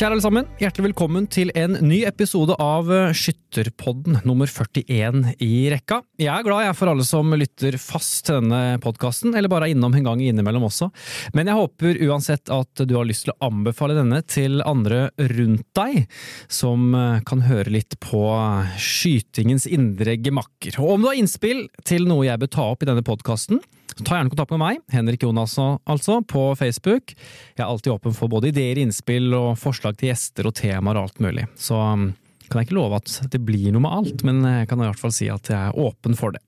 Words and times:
Kjære 0.00 0.14
alle 0.16 0.24
sammen, 0.24 0.46
hjertelig 0.56 0.86
velkommen 0.86 1.26
til 1.28 1.50
en 1.60 1.74
ny 1.84 1.98
episode 2.08 2.54
av 2.56 2.86
eh, 2.88 3.10
Skytterpodden 3.12 4.22
nummer 4.24 4.48
41 4.48 5.34
i 5.44 5.66
rekka. 5.68 5.98
Jeg 6.16 6.30
er 6.32 6.46
glad 6.46 6.62
jeg 6.64 6.76
for 6.78 6.88
alle 6.88 7.04
som 7.04 7.34
lytter 7.36 7.76
fast 7.76 8.22
til 8.24 8.38
denne 8.38 8.78
podkasten, 8.80 9.34
eller 9.36 9.52
bare 9.52 9.68
er 9.68 9.74
innom 9.74 9.92
en 9.98 10.06
gang 10.08 10.22
innimellom 10.24 10.64
også. 10.70 10.88
Men 11.36 11.50
jeg 11.52 11.58
håper 11.58 12.00
uansett 12.06 12.48
at 12.48 12.80
du 12.80 12.94
har 12.96 13.04
lyst 13.10 13.26
til 13.26 13.34
å 13.34 13.50
anbefale 13.50 13.98
denne 13.98 14.22
til 14.24 14.64
andre 14.64 15.10
rundt 15.34 15.66
deg, 15.76 16.06
som 16.48 16.96
eh, 16.96 17.20
kan 17.28 17.44
høre 17.50 17.74
litt 17.76 17.98
på 18.00 18.24
skytingens 18.80 19.68
indre 19.68 20.16
gemakker. 20.16 20.80
Og 20.80 20.94
om 20.94 21.04
du 21.04 21.10
har 21.10 21.20
innspill 21.20 21.66
til 21.84 22.08
noe 22.08 22.24
jeg 22.24 22.40
bør 22.40 22.54
ta 22.56 22.70
opp 22.72 22.88
i 22.88 22.88
denne 22.88 23.04
podkasten, 23.04 23.60
Ta 24.06 24.16
gjerne 24.18 24.32
kontakt 24.32 24.54
med 24.54 24.62
meg, 24.62 24.80
Henrik 24.94 25.24
Jonas 25.24 25.56
altså, 25.60 26.20
på 26.26 26.50
Facebook. 26.58 27.14
Jeg 27.56 27.62
er 27.62 27.68
alltid 27.68 27.92
åpen 27.94 28.16
for 28.16 28.32
både 28.32 28.50
ideer, 28.50 28.80
innspill 28.80 29.34
og 29.36 29.58
forslag 29.60 29.98
til 30.00 30.10
gjester 30.10 30.48
og 30.48 30.56
temaer 30.58 30.98
og 30.98 31.08
alt 31.08 31.24
mulig. 31.24 31.46
Så 31.60 31.76
um, 31.76 32.10
kan 32.48 32.60
jeg 32.60 32.70
ikke 32.70 32.78
love 32.78 33.00
at 33.00 33.16
det 33.32 33.42
blir 33.46 33.70
noe 33.74 33.84
med 33.84 33.96
alt, 33.98 34.24
men 34.26 34.40
jeg 34.46 34.70
kan 34.70 34.80
i 34.80 34.88
hvert 34.88 35.02
fall 35.02 35.14
si 35.14 35.28
at 35.32 35.52
jeg 35.52 35.58
er 35.58 35.76
åpen 35.78 36.16
for 36.18 36.34
det. 36.36 36.42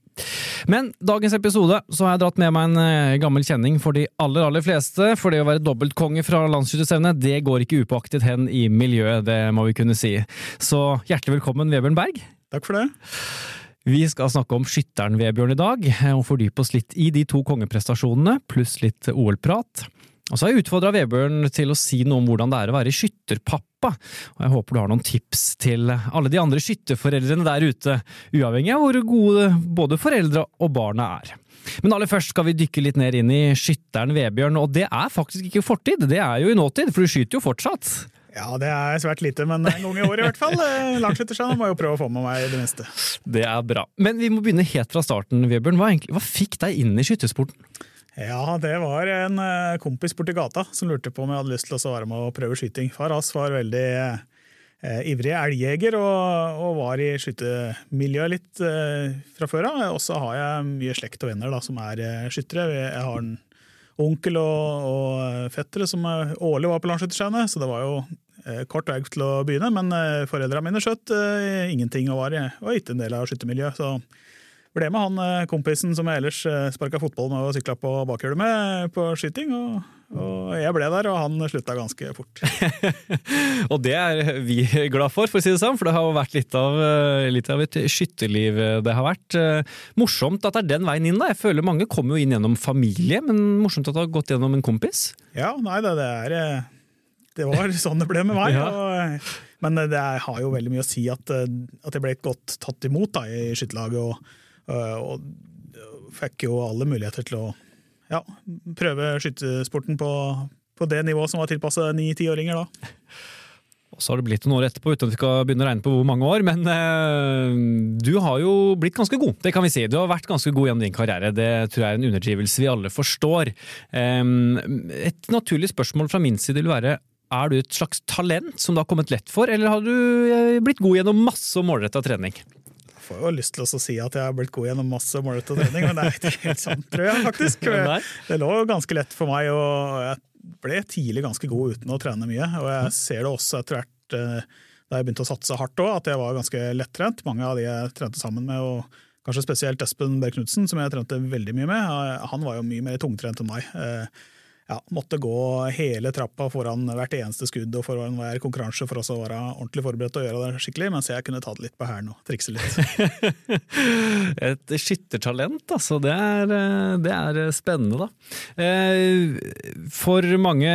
Men 0.68 0.90
dagens 1.00 1.34
episode 1.36 1.78
så 1.88 2.04
har 2.04 2.14
jeg 2.14 2.22
dratt 2.22 2.40
med 2.42 2.52
meg 2.54 2.68
en 2.68 2.82
eh, 2.82 3.20
gammel 3.22 3.46
kjenning 3.46 3.78
for 3.82 3.96
de 3.96 4.04
aller 4.22 4.44
aller 4.46 4.64
fleste. 4.64 5.12
For 5.18 5.32
det 5.32 5.40
å 5.42 5.48
være 5.48 5.64
dobbeltkonge 5.64 6.24
fra 6.26 6.44
landsskytterstevnet, 6.52 7.20
det 7.22 7.40
går 7.46 7.64
ikke 7.64 7.82
upåaktet 7.84 8.26
hen 8.26 8.46
i 8.50 8.66
miljøet, 8.72 9.24
det 9.28 9.40
må 9.56 9.66
vi 9.70 9.76
kunne 9.78 9.96
si. 9.98 10.18
Så 10.62 11.00
hjertelig 11.08 11.38
velkommen, 11.40 11.72
Vebjørn 11.72 11.98
Berg. 11.98 12.22
Takk 12.52 12.68
for 12.68 12.78
det. 12.78 12.88
Vi 13.82 14.04
skal 14.06 14.30
snakke 14.30 14.54
om 14.54 14.62
skytteren 14.62 15.16
Vebjørn 15.18 15.56
i 15.56 15.58
dag, 15.58 15.86
og 16.14 16.22
fordype 16.28 16.62
oss 16.62 16.70
litt 16.70 16.94
i 16.94 17.08
de 17.10 17.24
to 17.26 17.40
kongeprestasjonene, 17.46 18.36
pluss 18.46 18.76
litt 18.78 19.08
OL-prat. 19.10 19.82
Og 20.30 20.38
så 20.38 20.46
har 20.46 20.52
jeg 20.52 20.62
utfordra 20.62 20.92
Vebjørn 20.94 21.48
til 21.50 21.74
å 21.74 21.76
si 21.76 22.04
noe 22.06 22.22
om 22.22 22.28
hvordan 22.30 22.52
det 22.52 22.60
er 22.62 22.70
å 22.70 22.76
være 22.76 22.92
skytterpappa, 22.94 23.90
og 24.36 24.44
jeg 24.44 24.52
håper 24.54 24.76
du 24.76 24.80
har 24.80 24.92
noen 24.92 25.02
tips 25.02 25.42
til 25.60 25.90
alle 25.90 26.30
de 26.30 26.38
andre 26.38 26.62
skytterforeldrene 26.62 27.48
der 27.48 27.66
ute, 27.66 27.98
uavhengig 28.38 28.70
av 28.76 28.84
hvor 28.84 29.00
gode 29.10 29.50
både 29.74 29.98
foreldre 29.98 30.46
og 30.62 30.72
barna 30.78 31.10
er. 31.18 31.34
Men 31.82 31.98
aller 31.98 32.10
først 32.10 32.30
skal 32.30 32.46
vi 32.46 32.58
dykke 32.62 32.86
litt 32.86 33.02
ned 33.02 33.18
inn 33.18 33.34
i 33.34 33.44
skytteren 33.58 34.14
Vebjørn, 34.14 34.62
og 34.62 34.70
det 34.78 34.86
er 34.86 35.10
faktisk 35.10 35.50
ikke 35.50 35.66
fortid, 35.66 36.06
det 36.06 36.22
er 36.22 36.38
jo 36.46 36.54
i 36.54 36.58
nåtid, 36.58 36.94
for 36.94 37.02
du 37.02 37.10
skyter 37.10 37.40
jo 37.40 37.46
fortsatt. 37.50 37.90
Ja, 38.32 38.48
det 38.56 38.68
er 38.72 39.00
svært 39.02 39.20
lite, 39.24 39.44
men 39.48 39.66
en 39.68 39.82
gang 39.84 39.98
i 40.00 40.04
året 40.06 40.22
i 40.22 40.26
hvert 40.30 40.40
fall. 40.40 40.56
Eh, 40.56 40.98
Langskytterstjerna 41.02 41.56
må 41.58 41.68
jo 41.68 41.76
prøve 41.78 41.98
å 41.98 42.00
få 42.00 42.08
med 42.12 42.24
meg 42.24 42.46
det 42.48 42.60
meste. 42.60 42.86
Det 43.28 43.44
er 43.44 43.64
bra. 43.66 43.84
Men 44.00 44.20
vi 44.22 44.30
må 44.32 44.40
begynne 44.44 44.64
helt 44.64 44.94
fra 44.94 45.04
starten, 45.04 45.44
Vebjørn. 45.50 45.80
Hva, 45.80 45.90
hva 46.16 46.22
fikk 46.24 46.56
deg 46.64 46.80
inn 46.80 46.96
i 46.96 47.04
skyttersporten? 47.06 47.58
Ja, 48.16 48.58
det 48.60 48.74
var 48.82 49.08
en 49.08 49.38
eh, 49.40 49.78
kompis 49.80 50.12
borti 50.16 50.34
gata 50.36 50.66
som 50.76 50.90
lurte 50.90 51.12
på 51.12 51.24
om 51.24 51.32
jeg 51.32 51.40
hadde 51.40 51.52
lyst 51.54 51.68
til 51.70 51.78
å 51.78 51.94
være 51.94 52.08
med 52.08 52.26
og 52.26 52.34
prøve 52.36 52.58
skyting. 52.60 52.90
Far 52.92 53.12
hans 53.14 53.30
var 53.32 53.54
veldig 53.56 53.86
eh, 54.02 55.00
ivrig 55.08 55.32
elgjeger 55.32 55.96
og, 55.96 56.60
og, 56.60 56.80
var 56.82 57.00
i 57.00 57.14
skyttermiljøet 57.22 58.34
litt 58.34 58.64
eh, 58.68 59.16
fra 59.38 59.48
før 59.48 59.70
av. 59.70 59.80
Og 59.94 60.02
så 60.04 60.20
har 60.20 60.36
jeg 60.40 60.68
mye 60.74 60.98
slekt 60.98 61.24
og 61.24 61.32
venner 61.32 61.52
da, 61.52 61.62
som 61.64 61.80
er 61.80 62.04
eh, 62.04 62.28
skyttere. 62.32 62.68
Jeg 62.82 63.06
har 63.08 63.24
en 63.24 63.32
onkel 64.00 64.38
og, 64.40 64.88
og 64.88 65.52
fettere 65.52 65.88
som 65.90 66.04
årlig 66.06 66.70
var 66.70 66.80
på 66.82 66.90
Landsskytterstevnet, 66.90 67.50
så 67.52 67.60
det 67.60 67.68
var 67.68 67.84
jo 67.84 67.94
eh, 68.46 68.64
kort 68.70 68.90
vei 68.90 69.00
til 69.06 69.24
å 69.26 69.32
begynne. 69.46 69.70
Men 69.74 69.92
eh, 69.96 70.24
foreldrene 70.30 70.64
mine 70.68 70.82
skjøt 70.82 71.12
eh, 71.14 71.72
ingenting 71.72 72.10
og 72.12 72.22
var, 72.24 72.36
var 72.62 72.78
ikke 72.78 72.96
en 72.96 73.04
del 73.04 73.16
av 73.16 73.28
skyttermiljøet. 73.30 73.80
Så 73.80 73.96
ble 74.76 74.88
med 74.88 75.04
han 75.04 75.22
eh, 75.22 75.48
kompisen 75.50 75.96
som 75.96 76.08
jeg 76.08 76.22
ellers 76.22 76.44
eh, 76.48 76.68
sparka 76.74 77.00
fotball 77.02 77.32
med 77.32 77.48
og 77.48 77.56
sykla 77.56 77.76
på 77.78 77.96
bakhjulet 78.08 78.40
med 78.40 78.94
på 78.96 79.10
skyting. 79.20 79.52
og 79.56 79.82
og 80.12 80.52
jeg 80.60 80.74
ble 80.76 80.88
der, 80.92 81.08
og 81.08 81.18
han 81.20 81.44
slutta 81.48 81.76
ganske 81.76 82.10
fort. 82.16 82.42
og 83.72 83.78
det 83.84 83.94
er 83.96 84.40
vi 84.44 84.58
glad 84.92 85.12
for, 85.14 85.30
for 85.30 85.40
å 85.40 85.44
si 85.44 85.52
det 85.54 85.60
sånn, 85.62 85.78
for 85.80 85.88
det 85.88 85.94
har 85.96 86.10
vært 86.16 86.36
litt 86.36 86.56
av, 86.58 86.76
eh, 86.84 87.28
litt 87.32 87.48
av 87.52 87.62
et 87.64 87.78
skytterliv 87.92 88.60
det 88.84 88.96
har 88.98 89.06
vært. 89.06 89.38
Morsomt 90.00 90.44
at 90.48 90.58
det 90.58 90.64
er 90.64 90.70
den 90.74 90.88
veien 90.88 91.08
inn, 91.08 91.20
da. 91.20 91.30
Jeg 91.32 91.40
føler 91.40 91.66
mange 91.66 91.88
kommer 91.90 92.16
jo 92.16 92.26
inn 92.26 92.36
gjennom 92.36 92.58
familie, 92.60 93.22
men 93.24 93.40
morsomt 93.62 93.88
at 93.88 93.96
det 93.96 94.04
har 94.04 94.12
gått 94.18 94.34
gjennom 94.34 94.58
en 94.58 94.64
kompis? 94.64 95.10
Ja, 95.38 95.54
nei 95.62 95.80
det, 95.84 95.96
det 95.96 96.10
er 96.12 96.36
Det 97.38 97.48
var 97.48 97.72
sånn 97.72 98.02
det 98.02 98.10
ble 98.10 98.26
med 98.28 98.36
meg. 98.36 98.54
ja. 98.58 98.68
og, 98.68 99.32
men 99.64 99.80
det 99.88 100.04
har 100.26 100.44
jo 100.44 100.52
veldig 100.52 100.74
mye 100.74 100.84
å 100.84 100.86
si 100.86 101.06
at, 101.12 101.32
at 101.32 101.96
jeg 101.96 102.04
ble 102.04 102.18
godt 102.20 102.58
tatt 102.60 102.90
imot 102.90 103.14
da, 103.16 103.26
i 103.30 103.52
skytterlaget. 103.56 104.00
og 104.02 104.38
og, 104.70 105.16
og 105.16 106.12
fikk 106.14 106.46
jo 106.46 106.60
alle 106.64 106.86
muligheter 106.88 107.26
til 107.26 107.38
å 107.38 107.44
ja, 108.12 108.22
prøve 108.78 109.14
skytesporten 109.22 109.98
på, 110.00 110.10
på 110.78 110.90
det 110.90 111.02
nivået 111.08 111.32
som 111.32 111.42
var 111.42 111.50
tilpasset 111.50 111.96
ni-tiåringer 111.96 112.62
da. 112.62 112.90
Og 113.92 114.00
så 114.00 114.12
har 114.12 114.20
det 114.22 114.24
blitt 114.30 114.46
noen 114.46 114.62
år 114.62 114.70
etterpå, 114.70 114.94
uten 114.94 115.04
at 115.04 115.12
vi 115.12 115.18
skal 115.18 115.42
begynne 115.44 115.66
å 115.66 115.68
regne 115.68 115.84
på 115.84 115.92
hvor 115.92 116.06
mange 116.08 116.24
år. 116.24 116.44
Men 116.48 116.62
eh, 116.64 117.56
du 118.00 118.14
har 118.24 118.40
jo 118.40 118.52
blitt 118.80 118.96
ganske 118.96 119.18
god, 119.20 119.36
det 119.44 119.52
kan 119.52 119.64
vi 119.66 119.72
si. 119.74 119.84
Du 119.90 119.98
har 120.00 120.08
vært 120.08 120.28
ganske 120.30 120.52
god 120.54 120.70
gjennom 120.70 120.84
din 120.86 120.96
karriere. 120.96 121.32
Det 121.36 121.50
tror 121.74 121.84
jeg 121.84 121.88
er 121.90 122.00
en 122.00 122.08
underdrivelse 122.08 122.64
vi 122.64 122.70
alle 122.72 122.92
forstår. 122.92 123.52
Eh, 123.92 124.22
et 125.12 125.32
naturlig 125.34 125.74
spørsmål 125.74 126.08
fra 126.12 126.22
min 126.24 126.40
side 126.40 126.62
vil 126.62 126.72
være 126.72 126.96
er 127.32 127.48
du 127.48 127.58
et 127.58 127.72
slags 127.72 128.02
talent 128.08 128.60
som 128.60 128.74
det 128.74 128.82
har 128.82 128.88
kommet 128.90 129.12
lett 129.12 129.30
for, 129.32 129.48
eller 129.48 129.70
har 129.72 129.84
du 129.84 129.92
eh, 129.92 130.58
blitt 130.64 130.82
god 130.84 130.98
gjennom 130.98 131.22
masse 131.28 131.64
målretta 131.64 132.02
trening? 132.04 132.36
Får 133.12 133.28
jo 133.28 133.34
lyst 133.36 133.54
til 133.56 133.64
å 133.64 133.80
si 133.82 133.96
at 134.02 134.18
jeg 134.18 134.26
har 134.26 134.34
blitt 134.36 134.52
god 134.54 134.68
gjennom 134.70 134.90
masse 134.92 135.22
målrettet 135.24 135.60
trening, 135.60 135.86
men 135.88 135.98
det 135.98 136.08
er 136.08 136.18
ikke 136.18 136.32
helt 136.46 136.62
sant, 136.66 136.88
tror 136.92 137.08
jeg 137.08 137.24
faktisk. 137.28 137.70
Det 138.28 138.38
lå 138.40 138.50
ganske 138.70 138.98
lett 138.98 139.16
for 139.16 139.30
meg, 139.30 139.50
og 139.52 140.02
jeg 140.06 140.20
ble 140.62 140.82
tidlig 140.90 141.24
ganske 141.24 141.50
god 141.50 141.78
uten 141.78 141.94
å 141.94 142.00
trene 142.02 142.28
mye. 142.28 142.50
Og 142.60 142.68
jeg 142.72 142.92
ser 142.96 143.22
det 143.22 143.30
også 143.30 143.62
etter 143.62 143.80
hvert 143.80 144.18
eh, 144.18 144.60
da 144.92 145.00
jeg 145.00 145.08
begynte 145.08 145.24
å 145.24 145.30
satse 145.30 145.56
hardt 145.56 145.80
òg, 145.84 145.94
at 145.94 146.12
jeg 146.12 146.20
var 146.20 146.36
ganske 146.36 146.66
lettrent. 146.76 147.24
Mange 147.28 147.46
av 147.48 147.56
de 147.56 147.64
jeg 147.64 147.94
trente 147.96 148.20
sammen 148.20 148.44
med, 148.48 148.60
og 148.60 149.26
kanskje 149.26 149.46
spesielt 149.46 149.84
Espen 149.84 150.18
Berg 150.22 150.36
Knutsen, 150.36 150.66
som 150.68 150.82
jeg 150.82 150.92
trente 150.92 151.20
veldig 151.32 151.54
mye 151.56 151.70
med, 151.70 152.28
han 152.32 152.44
var 152.44 152.58
jo 152.58 152.66
mye 152.66 152.84
mer 152.84 153.00
tungtrent 153.00 153.40
enn 153.40 153.48
meg. 153.48 153.68
Eh, 154.72 154.76
ja, 154.76 154.82
måtte 154.90 155.18
gå 155.18 155.64
hele 155.76 156.12
trappa 156.12 156.48
foran 156.50 156.86
hvert 156.88 157.14
eneste 157.16 157.46
skudd 157.48 157.74
og 157.76 157.84
foran 157.86 158.16
hver 158.18 158.40
konkurranse 158.42 158.86
for 158.88 159.00
å 159.00 159.18
være 159.20 159.38
ordentlig 159.52 159.84
forberedt 159.84 160.18
og 160.18 160.26
gjøre 160.26 160.52
det 160.52 160.62
skikkelig, 160.64 160.90
mens 160.94 161.10
jeg 161.10 161.24
kunne 161.26 161.42
ta 161.44 161.54
det 161.56 161.66
litt 161.66 161.76
på 161.78 161.88
hælen 161.88 162.12
og 162.12 162.20
trikse 162.28 162.54
litt. 162.54 162.78
Et 164.52 164.74
skyttertalent, 164.80 165.64
altså. 165.74 165.98
Det 166.02 166.12
er, 166.12 166.54
det 167.02 167.12
er, 167.12 167.40
spennende, 167.54 168.06
da. 168.06 168.08
Eh, 168.62 169.36
for 169.92 170.26
mange, 170.40 170.72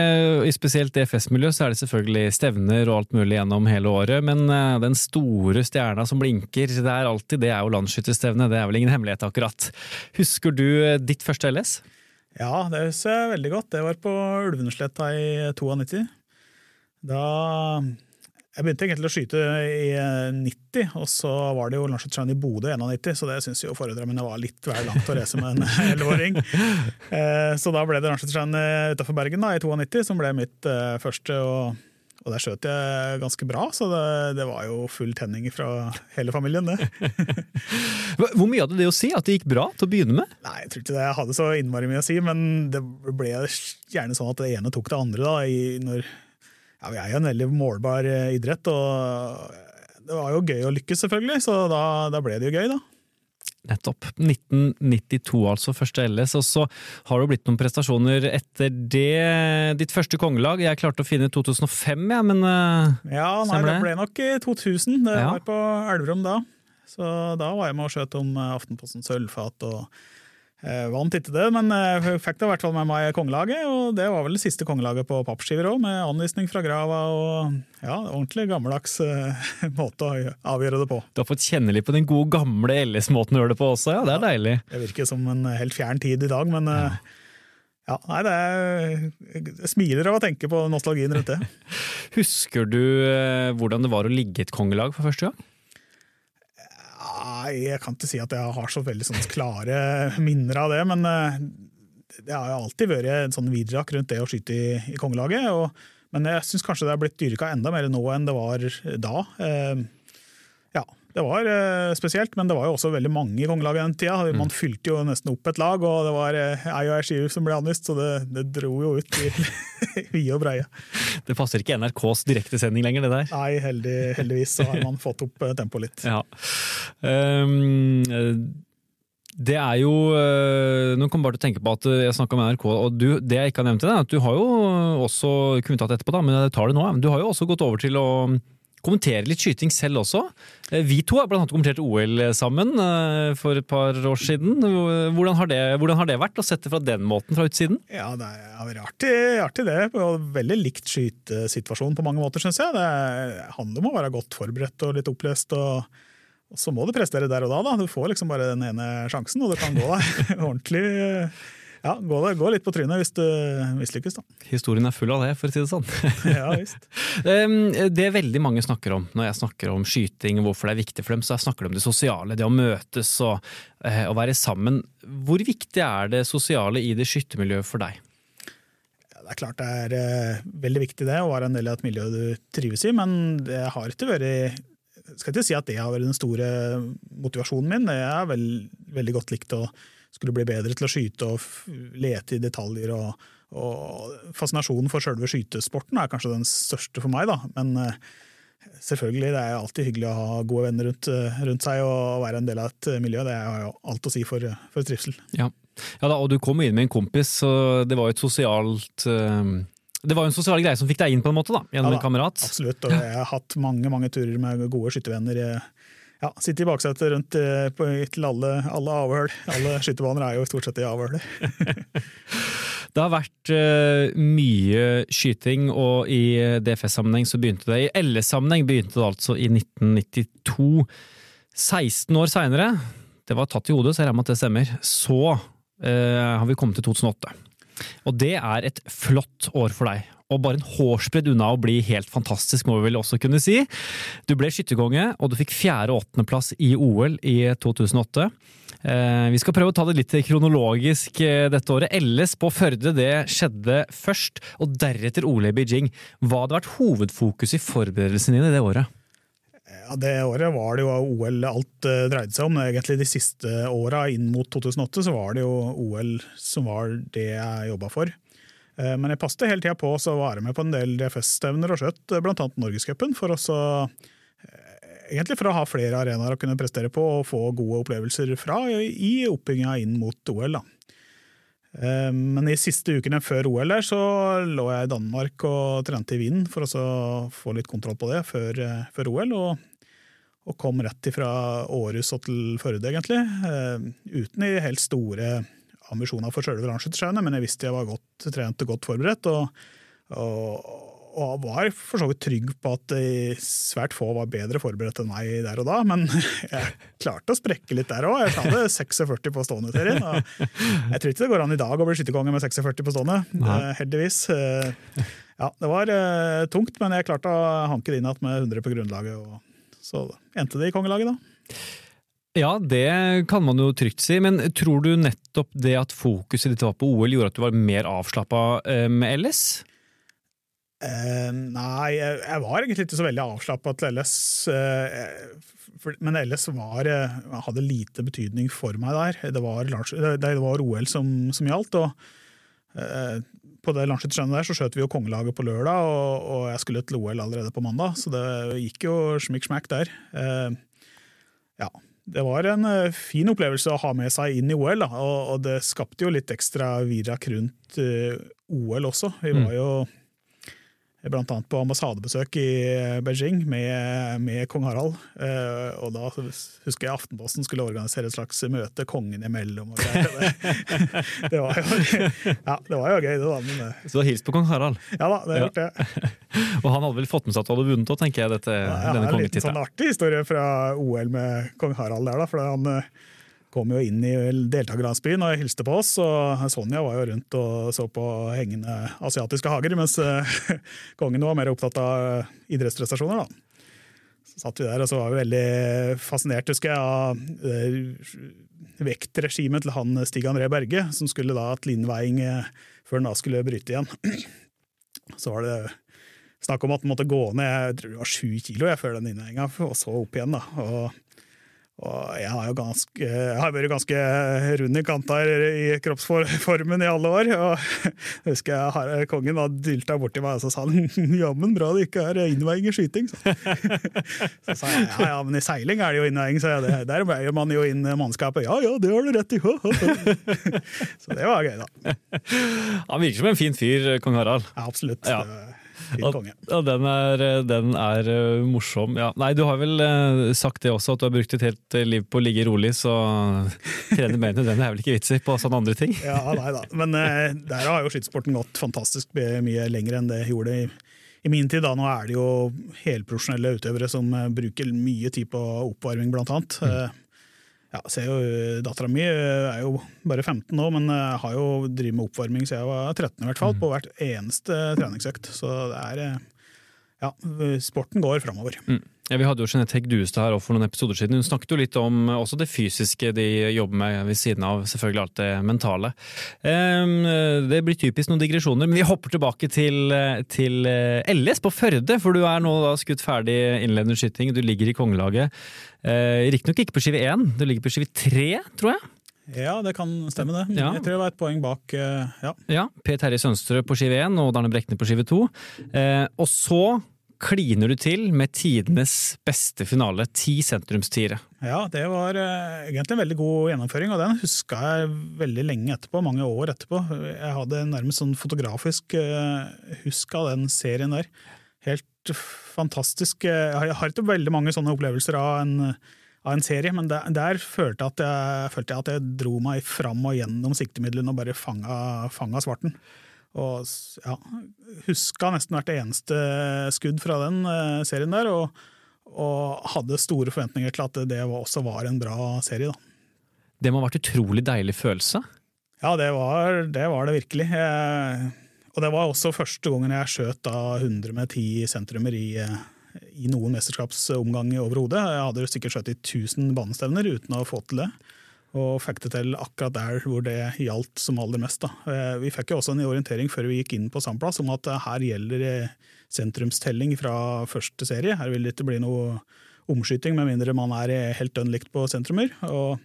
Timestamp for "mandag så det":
347.65-348.25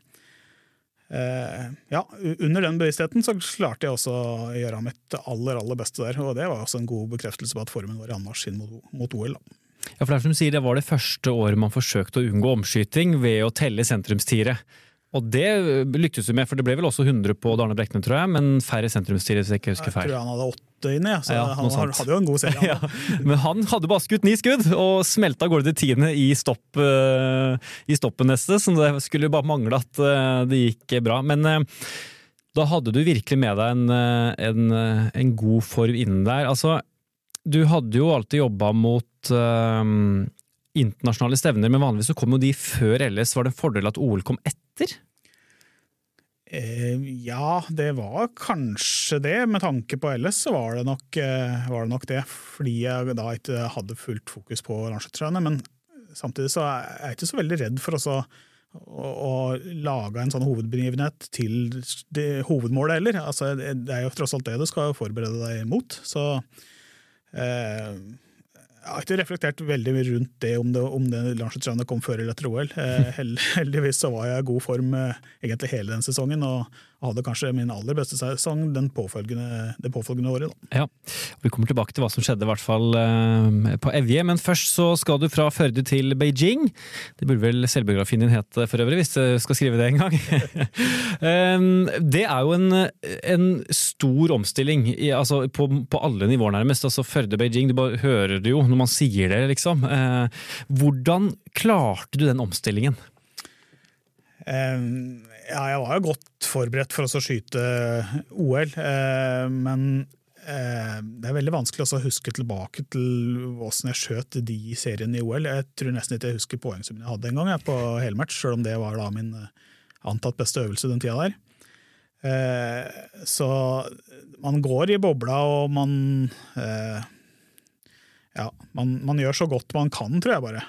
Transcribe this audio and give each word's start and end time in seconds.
eh, 1.14 1.70
ja, 1.94 2.04
under 2.34 2.66
den 2.66 2.82
bevisstheten 2.82 3.24
så 3.24 3.36
klarte 3.38 3.86
jeg 3.86 3.96
også 3.96 4.16
å 4.18 4.52
gjøre 4.58 4.82
mitt 4.84 5.20
aller 5.22 5.62
aller 5.62 5.78
beste 5.78 6.02
der. 6.02 6.18
Og 6.24 6.34
det 6.38 6.50
var 6.50 6.66
også 6.66 6.82
en 6.82 6.90
god 6.90 7.14
bekreftelse 7.14 7.56
på 7.56 7.64
at 7.64 7.72
formen 7.72 8.00
var 8.02 8.10
i 8.10 8.18
anmarsj 8.18 8.50
inn 8.50 8.60
mot, 8.60 8.80
mot 8.90 9.20
OL. 9.20 9.38
Da. 9.38 9.61
Ja, 9.98 10.04
for 10.04 10.12
det, 10.12 10.20
er 10.20 10.24
som 10.26 10.36
sier, 10.38 10.54
det 10.54 10.62
var 10.64 10.78
det 10.78 10.86
første 10.86 11.34
året 11.34 11.60
man 11.60 11.74
forsøkte 11.74 12.22
å 12.22 12.30
unngå 12.30 12.56
omskyting 12.58 13.18
ved 13.22 13.42
å 13.46 13.52
telle 13.54 13.84
sentrumstiere. 13.86 14.58
Og 15.12 15.26
det 15.28 15.44
lyktes 15.92 16.28
du 16.28 16.32
med, 16.36 16.48
for 16.48 16.56
det 16.56 16.64
ble 16.64 16.78
vel 16.78 16.88
også 16.88 17.04
100 17.04 17.36
på 17.42 17.52
Darne 17.60 17.76
Brekne, 17.76 18.00
tror 18.04 18.22
jeg, 18.22 18.30
men 18.32 18.46
færre 18.64 18.88
sentrumsstirer, 18.92 19.42
hvis 19.42 19.50
jeg 19.52 19.60
ikke 19.60 19.74
husker 19.74 19.92
feil. 19.92 20.08
Jeg 20.08 20.14
tror 20.14 20.22
han 20.24 20.30
hadde 20.32 20.46
åtte 20.54 20.92
inne, 20.96 21.16
så 21.26 21.36
ja, 21.36 21.42
han 21.58 21.68
hadde 21.76 22.14
jo 22.14 22.20
en 22.22 22.28
god 22.30 22.40
serie. 22.40 22.68
ja, 22.70 22.78
men 23.20 23.42
han 23.42 23.66
hadde 23.68 23.90
bare 23.92 24.04
skutt 24.04 24.24
ni 24.24 24.32
skudd, 24.40 24.64
og 24.72 25.02
smelta 25.04 25.46
av 25.46 25.52
gårde 25.52 25.68
til 25.68 25.76
tiende 25.82 26.14
i, 26.16 26.30
stopp, 26.38 26.64
uh, 26.80 27.60
i 27.84 27.98
stoppen 27.98 28.32
neste, 28.32 28.56
så 28.62 28.72
det 28.78 28.94
skulle 29.04 29.30
bare 29.32 29.48
mangle 29.52 29.82
at 29.82 30.00
uh, 30.00 30.48
det 30.48 30.62
gikk 30.62 30.96
bra. 31.04 31.20
Men 31.28 31.44
uh, 31.44 31.84
da 32.56 32.66
hadde 32.72 32.96
du 32.96 33.02
virkelig 33.04 33.36
med 33.44 33.60
deg 33.60 33.76
en, 33.76 33.92
en, 34.48 34.72
en 35.12 35.36
god 35.40 35.64
form 35.64 35.96
innen 35.96 36.24
der. 36.24 36.48
Altså, 36.48 36.80
du 37.44 37.62
hadde 37.70 37.98
jo 37.98 38.10
alltid 38.14 38.44
jobba 38.44 38.72
mot 38.76 39.32
internasjonale 40.72 41.36
stevner, 41.38 41.70
men 41.70 41.82
vanligvis 41.82 42.10
så 42.12 42.16
kom 42.18 42.34
jo 42.34 42.42
de 42.42 42.52
før 42.56 43.02
LS. 43.06 43.34
Var 43.36 43.46
det 43.46 43.52
en 43.52 43.58
fordel 43.58 43.90
at 43.90 44.00
OL 44.00 44.22
kom 44.26 44.38
etter? 44.48 44.94
Eh, 46.52 47.00
ja, 47.24 47.64
det 47.68 47.94
var 47.96 48.28
kanskje 48.36 49.18
det. 49.24 49.38
Med 49.48 49.62
tanke 49.64 49.96
på 49.96 50.10
LS 50.18 50.42
så 50.44 50.52
var 50.52 50.76
det 50.76 50.84
nok, 50.84 51.16
eh, 51.16 51.68
var 51.70 51.86
det, 51.86 51.92
nok 51.94 52.06
det, 52.10 52.22
fordi 52.28 52.74
jeg 52.82 53.16
da 53.16 53.30
ikke 53.32 53.68
hadde 53.72 53.96
fullt 53.96 54.28
fokus 54.28 54.60
på 54.64 54.76
landslagsrennet. 54.90 55.46
Men 55.46 55.62
samtidig 56.12 56.52
så 56.52 56.66
er 56.66 56.90
jeg 57.06 57.16
ikke 57.16 57.30
så 57.30 57.38
veldig 57.40 57.58
redd 57.62 57.80
for 57.80 57.96
å, 57.96 58.18
å 59.00 59.32
lage 59.80 60.20
en 60.20 60.34
sånn 60.34 60.44
hovedbegivenhet 60.44 61.30
til 61.32 61.80
hovedmålet 62.50 63.00
heller. 63.00 63.22
Altså, 63.24 63.54
det 63.56 63.88
er 63.88 64.04
jo 64.04 64.12
tross 64.12 64.36
alt 64.36 64.44
det 64.50 64.60
du 64.60 64.68
skal 64.68 64.92
forberede 64.98 65.40
deg 65.40 65.64
mot. 65.72 66.00
Så 66.04 66.36
eh, 67.34 67.96
jeg 68.82 68.90
har 68.90 69.04
ikke 69.04 69.18
reflektert 69.20 69.60
veldig 69.62 69.92
mye 69.94 70.06
rundt 70.08 70.32
det 70.42 70.56
om 70.58 70.72
det, 70.74 70.80
om 70.82 71.04
det 71.10 71.20
landslagsrennet 71.38 71.86
kom 71.86 72.00
før 72.02 72.18
eller 72.18 72.34
etter 72.34 72.48
OL. 72.50 72.72
Eh, 72.82 73.20
heldigvis 73.58 74.00
så 74.02 74.10
var 74.14 74.26
jeg 74.28 74.42
i 74.42 74.48
god 74.48 74.64
form 74.64 74.96
eh, 74.98 75.20
egentlig 75.44 75.70
hele 75.70 75.94
den 75.94 76.02
sesongen, 76.02 76.42
og 76.42 76.66
hadde 77.02 77.24
kanskje 77.26 77.52
min 77.56 77.70
aller 77.72 77.96
beste 77.98 78.18
sesong 78.18 78.68
den 78.74 78.88
påfølgende, 78.94 79.72
det 79.82 79.90
påfølgende 79.94 80.32
året. 80.32 80.52
Da. 80.52 80.82
Ja, 80.82 80.86
Vi 81.42 81.50
kommer 81.52 81.70
tilbake 81.70 81.94
til 81.94 82.04
hva 82.04 82.10
som 82.12 82.24
skjedde, 82.24 82.46
i 82.46 82.50
hvert 82.50 82.62
fall 82.62 82.94
eh, 82.98 83.76
på 83.82 83.92
Evje. 83.96 84.24
Men 84.28 84.40
først 84.40 84.74
så 84.76 84.92
skal 85.00 85.20
du 85.22 85.28
fra 85.32 85.48
Førde 85.52 85.84
til 85.86 86.14
Beijing. 86.18 86.68
Det 87.18 87.28
burde 87.28 87.42
vel 87.42 87.68
selvbiografien 87.70 88.22
din 88.22 88.32
het 88.32 88.60
for 88.60 88.84
øvrig, 88.84 89.00
hvis 89.02 89.14
du 89.16 89.22
skal 89.42 89.58
skrive 89.58 89.80
det 89.80 89.90
en 89.92 90.02
gang. 90.04 90.18
Det 92.12 92.22
er 92.24 92.40
jo 92.44 92.54
en, 92.56 92.68
en 93.32 93.44
stor 93.74 94.32
omstilling 94.34 94.86
altså 95.14 95.42
på, 95.52 95.66
på, 95.90 96.00
alle 96.02 96.28
nivåer, 96.30 96.54
nærmest. 96.54 96.86
Altså 96.88 97.04
Førde-Beijing, 97.06 97.70
du 97.70 97.76
bare 97.78 98.00
hører 98.02 98.38
det 98.42 98.52
jo 98.52 98.62
når 98.66 98.82
man 98.84 98.90
sier 98.90 99.32
det, 99.32 99.42
liksom. 99.52 99.84
Eh, 99.86 100.42
hvordan 100.72 101.32
klarte 101.58 102.18
du 102.18 102.26
den 102.26 102.42
omstillingen? 102.42 102.98
Um 104.42 105.31
ja, 105.48 105.62
jeg 105.72 105.82
var 105.82 105.98
jo 105.98 106.08
godt 106.10 106.48
forberedt 106.48 106.94
for 106.94 107.06
å 107.06 107.22
skyte 107.22 107.62
OL, 108.30 108.74
eh, 108.78 109.46
men 109.52 109.86
eh, 110.44 110.98
det 111.02 111.30
er 111.30 111.38
veldig 111.38 111.54
vanskelig 111.54 111.88
å 111.88 112.02
huske 112.04 112.34
tilbake 112.34 112.86
til 112.92 113.60
åssen 113.62 113.92
jeg 113.92 114.00
skjøt 114.02 114.40
de 114.46 114.58
seriene 114.78 115.20
i 115.20 115.24
OL. 115.24 115.48
Jeg 115.50 115.70
tror 115.78 115.96
nesten 115.96 116.18
ikke 116.18 116.32
jeg 116.32 116.40
husker 116.40 116.62
poengsummen 116.62 117.04
jeg 117.04 117.12
hadde 117.14 117.32
en 117.32 117.42
gang 117.42 117.66
på 117.66 117.78
helmatch, 118.02 118.38
selv 118.38 118.60
om 118.60 118.66
det 118.66 118.76
var 118.82 118.98
da 119.00 119.08
min 119.14 119.32
antatt 120.08 120.38
beste 120.38 120.62
øvelse 120.64 120.90
den 120.90 121.02
tida 121.02 121.18
der. 121.24 121.40
Eh, 122.22 122.86
så 123.26 123.48
man 124.42 124.62
går 124.62 124.94
i 124.94 125.00
bobla, 125.02 125.40
og 125.42 125.72
man 125.74 126.30
eh, 126.56 127.02
Ja, 128.32 128.46
man, 128.72 128.94
man, 129.04 129.18
gjør 129.20 129.42
så 129.42 129.48
godt 129.50 129.74
man 129.76 129.90
kan, 129.92 130.14
tror 130.22 130.36
jeg 130.36 130.44
bare. 130.46 130.62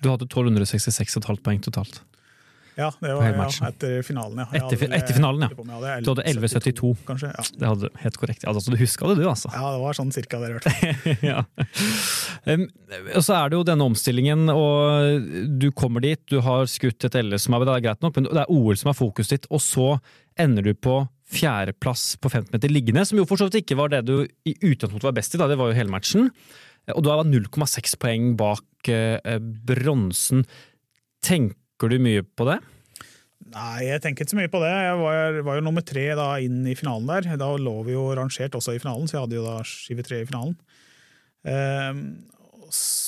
Du 0.00 0.08
hadde 0.08 0.28
1266,5 0.28 1.42
poeng 1.44 1.60
totalt. 1.64 2.02
Ja, 2.78 2.88
det 3.00 3.10
var 3.12 3.26
ja, 3.26 3.46
etter 3.68 4.02
finalen, 4.06 4.38
ja. 4.40 4.46
Etter, 4.56 4.86
etter, 4.94 5.14
finalen, 5.14 5.42
ja. 5.44 5.96
Du 6.00 6.12
hadde 6.12 6.24
11,72. 6.30 6.92
Kanskje, 7.08 7.32
ja. 7.34 7.44
Det 7.60 7.68
hadde 7.68 7.90
helt 8.04 8.18
korrekt. 8.20 8.46
Altså, 8.48 8.72
du 8.72 8.78
huska 8.80 9.10
det, 9.10 9.16
du, 9.20 9.26
altså? 9.28 9.50
Ja, 9.52 9.72
det 9.74 9.82
var 9.82 9.98
sånn 9.98 10.12
cirka 10.14 10.40
det, 10.40 10.52
i 10.52 10.56
hvert 10.56 10.68
fall. 10.70 11.18
ja. 11.32 11.42
um, 12.46 12.64
og 13.18 13.26
så 13.26 13.36
er 13.36 13.50
det 13.50 13.58
jo 13.58 13.66
denne 13.68 13.88
omstillingen, 13.90 14.46
og 14.54 15.28
du 15.60 15.68
kommer 15.76 16.04
dit, 16.06 16.22
du 16.30 16.38
har 16.46 16.64
skutt 16.70 17.10
et 17.10 17.20
LS 17.20 17.48
som 17.48 17.58
er, 17.58 17.66
det 17.68 17.76
er 17.76 17.86
greit 17.90 18.06
nok, 18.06 18.16
men 18.16 18.30
det 18.30 18.44
er 18.46 18.54
OL 18.54 18.80
som 18.80 18.94
er 18.94 19.00
fokuset 19.02 19.36
ditt, 19.36 19.50
og 19.50 19.64
så 19.64 19.90
ender 20.40 20.70
du 20.70 20.72
på 20.72 21.02
fjerdeplass 21.30 22.14
på 22.22 22.30
15 22.32 22.54
meter 22.54 22.72
liggende, 22.72 23.04
som 23.06 23.20
jo 23.20 23.28
for 23.28 23.38
så 23.38 23.50
vidt 23.50 23.60
ikke 23.64 23.78
var 23.78 23.92
det 23.92 24.06
du 24.08 24.16
i 24.24 24.56
utgangspunktet 24.56 25.10
var 25.10 25.18
best 25.20 25.36
i, 25.36 25.42
da, 25.42 25.50
det 25.50 25.60
var 25.60 25.70
jo 25.70 25.78
hele 25.78 25.92
matchen. 25.92 26.30
Og 26.94 27.04
du 27.04 27.10
var 27.12 27.26
0,6 27.28 27.98
poeng 28.00 28.32
bak 28.40 28.64
eh, 28.88 29.38
bronsen. 29.40 30.46
Tenker 31.24 31.92
du 31.92 31.98
mye 32.00 32.24
på 32.24 32.48
det? 32.48 32.60
Nei, 33.50 33.86
jeg 33.88 34.02
tenker 34.04 34.24
ikke 34.24 34.34
så 34.34 34.38
mye 34.38 34.50
på 34.52 34.60
det. 34.62 34.70
Jeg 34.70 34.98
var, 35.00 35.38
var 35.46 35.58
jo 35.58 35.64
nummer 35.66 35.84
tre 35.86 36.06
da, 36.18 36.32
inn 36.44 36.60
i 36.68 36.76
finalen 36.78 37.08
der. 37.10 37.38
Da 37.40 37.48
lå 37.58 37.76
vi 37.86 37.96
jo 37.96 38.10
rangert 38.14 38.54
også 38.56 38.76
i 38.76 38.82
finalen, 38.82 39.08
så 39.08 39.16
jeg 39.16 39.24
hadde 39.24 39.38
jo 39.40 39.46
da 39.46 39.56
skive 39.66 40.04
tre 40.06 40.20
i 40.22 40.28
finalen. 40.28 40.54
Um, 41.42 42.02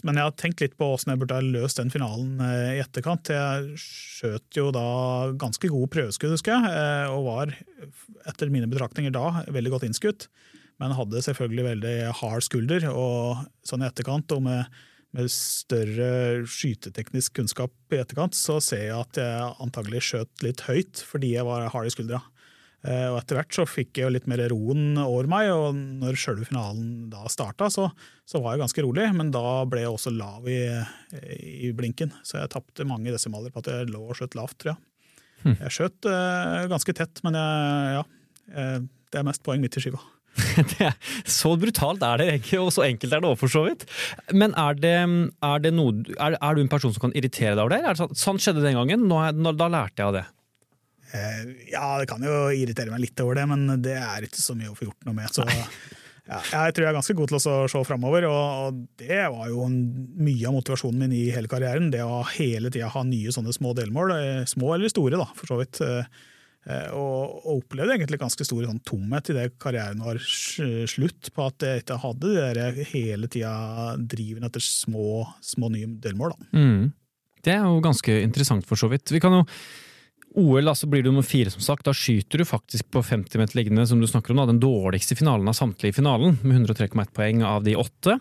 men 0.03 0.19
jeg 0.19 0.27
har 0.27 0.35
tenkt 0.41 0.63
litt 0.65 0.73
på 0.81 0.89
åssen 0.97 1.13
jeg 1.13 1.21
burde 1.21 1.37
ha 1.37 1.45
løst 1.45 1.79
den 1.79 1.93
finalen 1.93 2.41
uh, 2.43 2.73
i 2.75 2.81
etterkant. 2.83 3.31
Jeg 3.31 3.77
skjøt 3.79 4.59
jo 4.59 4.71
da 4.75 4.87
ganske 5.39 5.71
gode 5.71 5.93
prøveskudd, 5.95 6.35
husker 6.35 6.57
jeg, 6.57 6.73
uh, 6.75 7.13
og 7.15 7.29
var, 7.29 7.55
etter 8.33 8.51
mine 8.51 8.71
betraktninger 8.73 9.15
da, 9.15 9.45
veldig 9.53 9.77
godt 9.77 9.87
innskutt. 9.87 10.27
Men 10.83 10.97
hadde 10.99 11.23
selvfølgelig 11.23 11.69
veldig 11.69 11.97
hard 12.19 12.43
skulder, 12.43 12.89
og 12.91 13.45
sånn 13.69 13.85
i 13.85 13.87
etterkant, 13.93 14.33
og 14.35 14.43
med 14.49 14.83
med 15.17 15.29
større 15.33 16.43
skyteteknisk 16.49 17.37
kunnskap 17.37 17.73
i 17.93 18.01
etterkant, 18.01 18.37
så 18.37 18.59
ser 18.65 18.87
jeg 18.87 18.97
at 18.97 19.21
jeg 19.21 19.57
antagelig 19.63 20.05
skjøt 20.09 20.45
litt 20.47 20.65
høyt 20.69 21.03
fordi 21.05 21.35
jeg 21.35 21.49
var 21.49 21.69
hard 21.73 21.91
i 21.91 21.93
skuldra. 21.93 22.23
Eh, 22.83 23.07
og 23.13 23.21
etter 23.21 23.39
hvert 23.39 23.55
så 23.55 23.67
fikk 23.69 24.01
jeg 24.01 24.09
jo 24.09 24.13
litt 24.17 24.25
mer 24.31 24.43
roen 24.51 24.97
over 24.99 25.29
meg, 25.31 25.53
og 25.55 25.77
når 25.77 26.19
sjølve 26.19 26.49
finalen 26.49 27.11
da 27.13 27.29
starta, 27.31 27.69
så, 27.71 27.87
så, 28.27 28.41
var 28.43 28.57
jeg 28.57 28.65
ganske 28.65 28.85
rolig, 28.87 29.05
men 29.15 29.31
da 29.35 29.63
ble 29.71 29.85
jeg 29.85 29.93
også 29.93 30.15
lav 30.17 30.49
i, 30.51 30.65
i 31.39 31.71
blinken. 31.77 32.11
Så 32.27 32.41
jeg 32.41 32.51
tapte 32.55 32.89
mange 32.89 33.15
desimaler 33.15 33.55
på 33.55 33.63
at 33.63 33.71
jeg 33.71 33.93
lå 33.93 34.03
og 34.09 34.19
skjøt 34.19 34.35
lavt, 34.39 34.59
tror 34.59 34.75
jeg. 34.75 34.83
Hm. 35.43 35.55
Jeg 35.59 35.75
skjøt 35.75 36.11
uh, 36.11 36.65
ganske 36.71 36.95
tett, 36.95 37.23
men 37.27 37.39
jeg, 37.39 37.95
ja, 37.99 38.03
eh, 38.55 38.77
det 39.13 39.21
er 39.21 39.27
mest 39.27 39.43
poeng 39.47 39.63
midt 39.63 39.79
i 39.79 39.85
skiva. 39.85 40.03
Er, 40.83 40.95
så 41.29 41.55
brutalt 41.61 42.03
er 42.05 42.21
det 42.21 42.29
ikke, 42.39 42.61
og 42.63 42.73
så 42.75 42.87
enkelt 42.87 43.13
er 43.13 43.23
det 43.23 43.29
òg, 43.29 43.39
for 43.41 43.53
så 43.53 43.65
vidt. 43.67 43.85
Men 44.33 44.55
er, 44.59 44.77
det, 44.81 44.93
er, 44.99 45.65
det 45.65 45.73
noe, 45.77 46.05
er, 46.17 46.37
er, 46.39 46.55
du 46.57 46.63
en 46.63 46.71
person 46.73 46.93
som 46.95 47.07
kan 47.07 47.17
irritere 47.19 47.55
deg 47.57 47.65
over 47.65 47.75
det? 47.75 47.97
Sånn, 48.01 48.15
sånn 48.19 48.41
skjedde 48.43 48.65
den 48.65 48.79
gangen, 48.79 49.07
nå, 49.11 49.53
da 49.59 49.69
lærte 49.73 50.03
jeg 50.03 50.09
av 50.09 50.17
det. 50.19 50.25
Eh, 51.13 51.41
ja, 51.75 51.87
det 52.01 52.09
kan 52.11 52.25
jo 52.25 52.47
irritere 52.57 52.93
meg 52.93 53.05
litt 53.05 53.25
over 53.25 53.37
det, 53.39 53.47
men 53.51 53.67
det 53.85 53.99
er 54.01 54.29
ikke 54.29 54.41
så 54.41 54.57
mye 54.57 54.73
å 54.73 54.79
få 54.79 54.89
gjort 54.89 55.09
noe 55.09 55.19
med. 55.21 55.29
Så 55.35 55.45
ja, 56.31 56.41
jeg 56.41 56.77
tror 56.77 56.87
jeg 56.87 56.91
er 56.91 56.99
ganske 56.99 57.19
god 57.19 57.33
til 57.33 57.41
å 57.41 57.55
se 57.69 57.85
framover, 57.89 58.29
og 58.31 58.83
det 59.03 59.23
var 59.35 59.53
jo 59.53 59.69
mye 59.69 60.49
av 60.49 60.57
motivasjonen 60.57 61.05
min 61.05 61.17
i 61.19 61.27
hele 61.35 61.51
karrieren. 61.53 61.93
Det 61.93 62.05
å 62.05 62.23
hele 62.33 62.73
tida 62.73 62.91
ha 62.93 63.05
nye 63.07 63.35
sånne 63.35 63.55
små 63.55 63.77
delmål, 63.79 64.17
eh, 64.17 64.45
små 64.49 64.75
eller 64.77 64.93
store, 64.93 65.21
da, 65.21 65.29
for 65.37 65.53
så 65.53 65.61
vidt. 65.61 65.83
Eh, 66.67 66.73
Eh, 66.73 66.91
og, 66.95 67.43
og 67.43 67.63
opplevde 67.65 67.97
egentlig 67.97 68.21
ganske 68.21 68.47
stor 68.47 68.67
sånn, 68.69 68.83
tomhet 68.87 69.33
det 69.35 69.49
karrieren 69.63 70.03
var 70.05 70.21
slutt, 70.23 71.33
på 71.35 71.47
at 71.49 71.67
jeg 71.67 71.83
ikke 71.83 72.01
hadde 72.05 72.35
det 72.37 72.51
der 72.59 72.83
hele 72.93 73.31
tida 73.31 73.55
driven 73.99 74.47
etter 74.47 74.63
små, 74.63 75.25
små 75.43 75.73
nye 75.75 75.91
delmål. 76.03 76.37
Mm. 76.55 76.93
Det 77.43 77.57
er 77.57 77.65
jo 77.67 77.81
ganske 77.83 78.21
interessant, 78.23 78.67
for 78.69 78.79
så 78.79 78.91
vidt. 78.93 79.11
Vi 79.11 79.23
kan 79.23 79.41
jo 79.41 79.47
OL 80.39 80.71
altså 80.71 80.87
blir 80.89 81.03
du 81.05 81.11
nummer 81.11 81.27
fire, 81.27 81.51
som 81.53 81.61
sagt. 81.61 81.85
Da 81.85 81.93
skyter 81.93 82.41
du 82.41 82.47
faktisk 82.49 82.87
på 82.95 83.03
50 83.05 83.43
meter 83.43 83.59
liggende, 83.59 83.85
som 83.89 84.01
du 84.01 84.07
snakker 84.09 84.33
om, 84.33 84.41
da, 84.41 84.47
den 84.49 84.63
dårligste 84.63 85.19
finalen 85.19 85.51
av 85.51 85.59
samtlige 85.59 85.93
i 85.93 85.99
finalen, 85.99 86.39
med 86.41 86.63
103,1 86.63 87.11
poeng 87.13 87.43
av 87.45 87.67
de 87.67 87.75
åtte. 87.77 88.17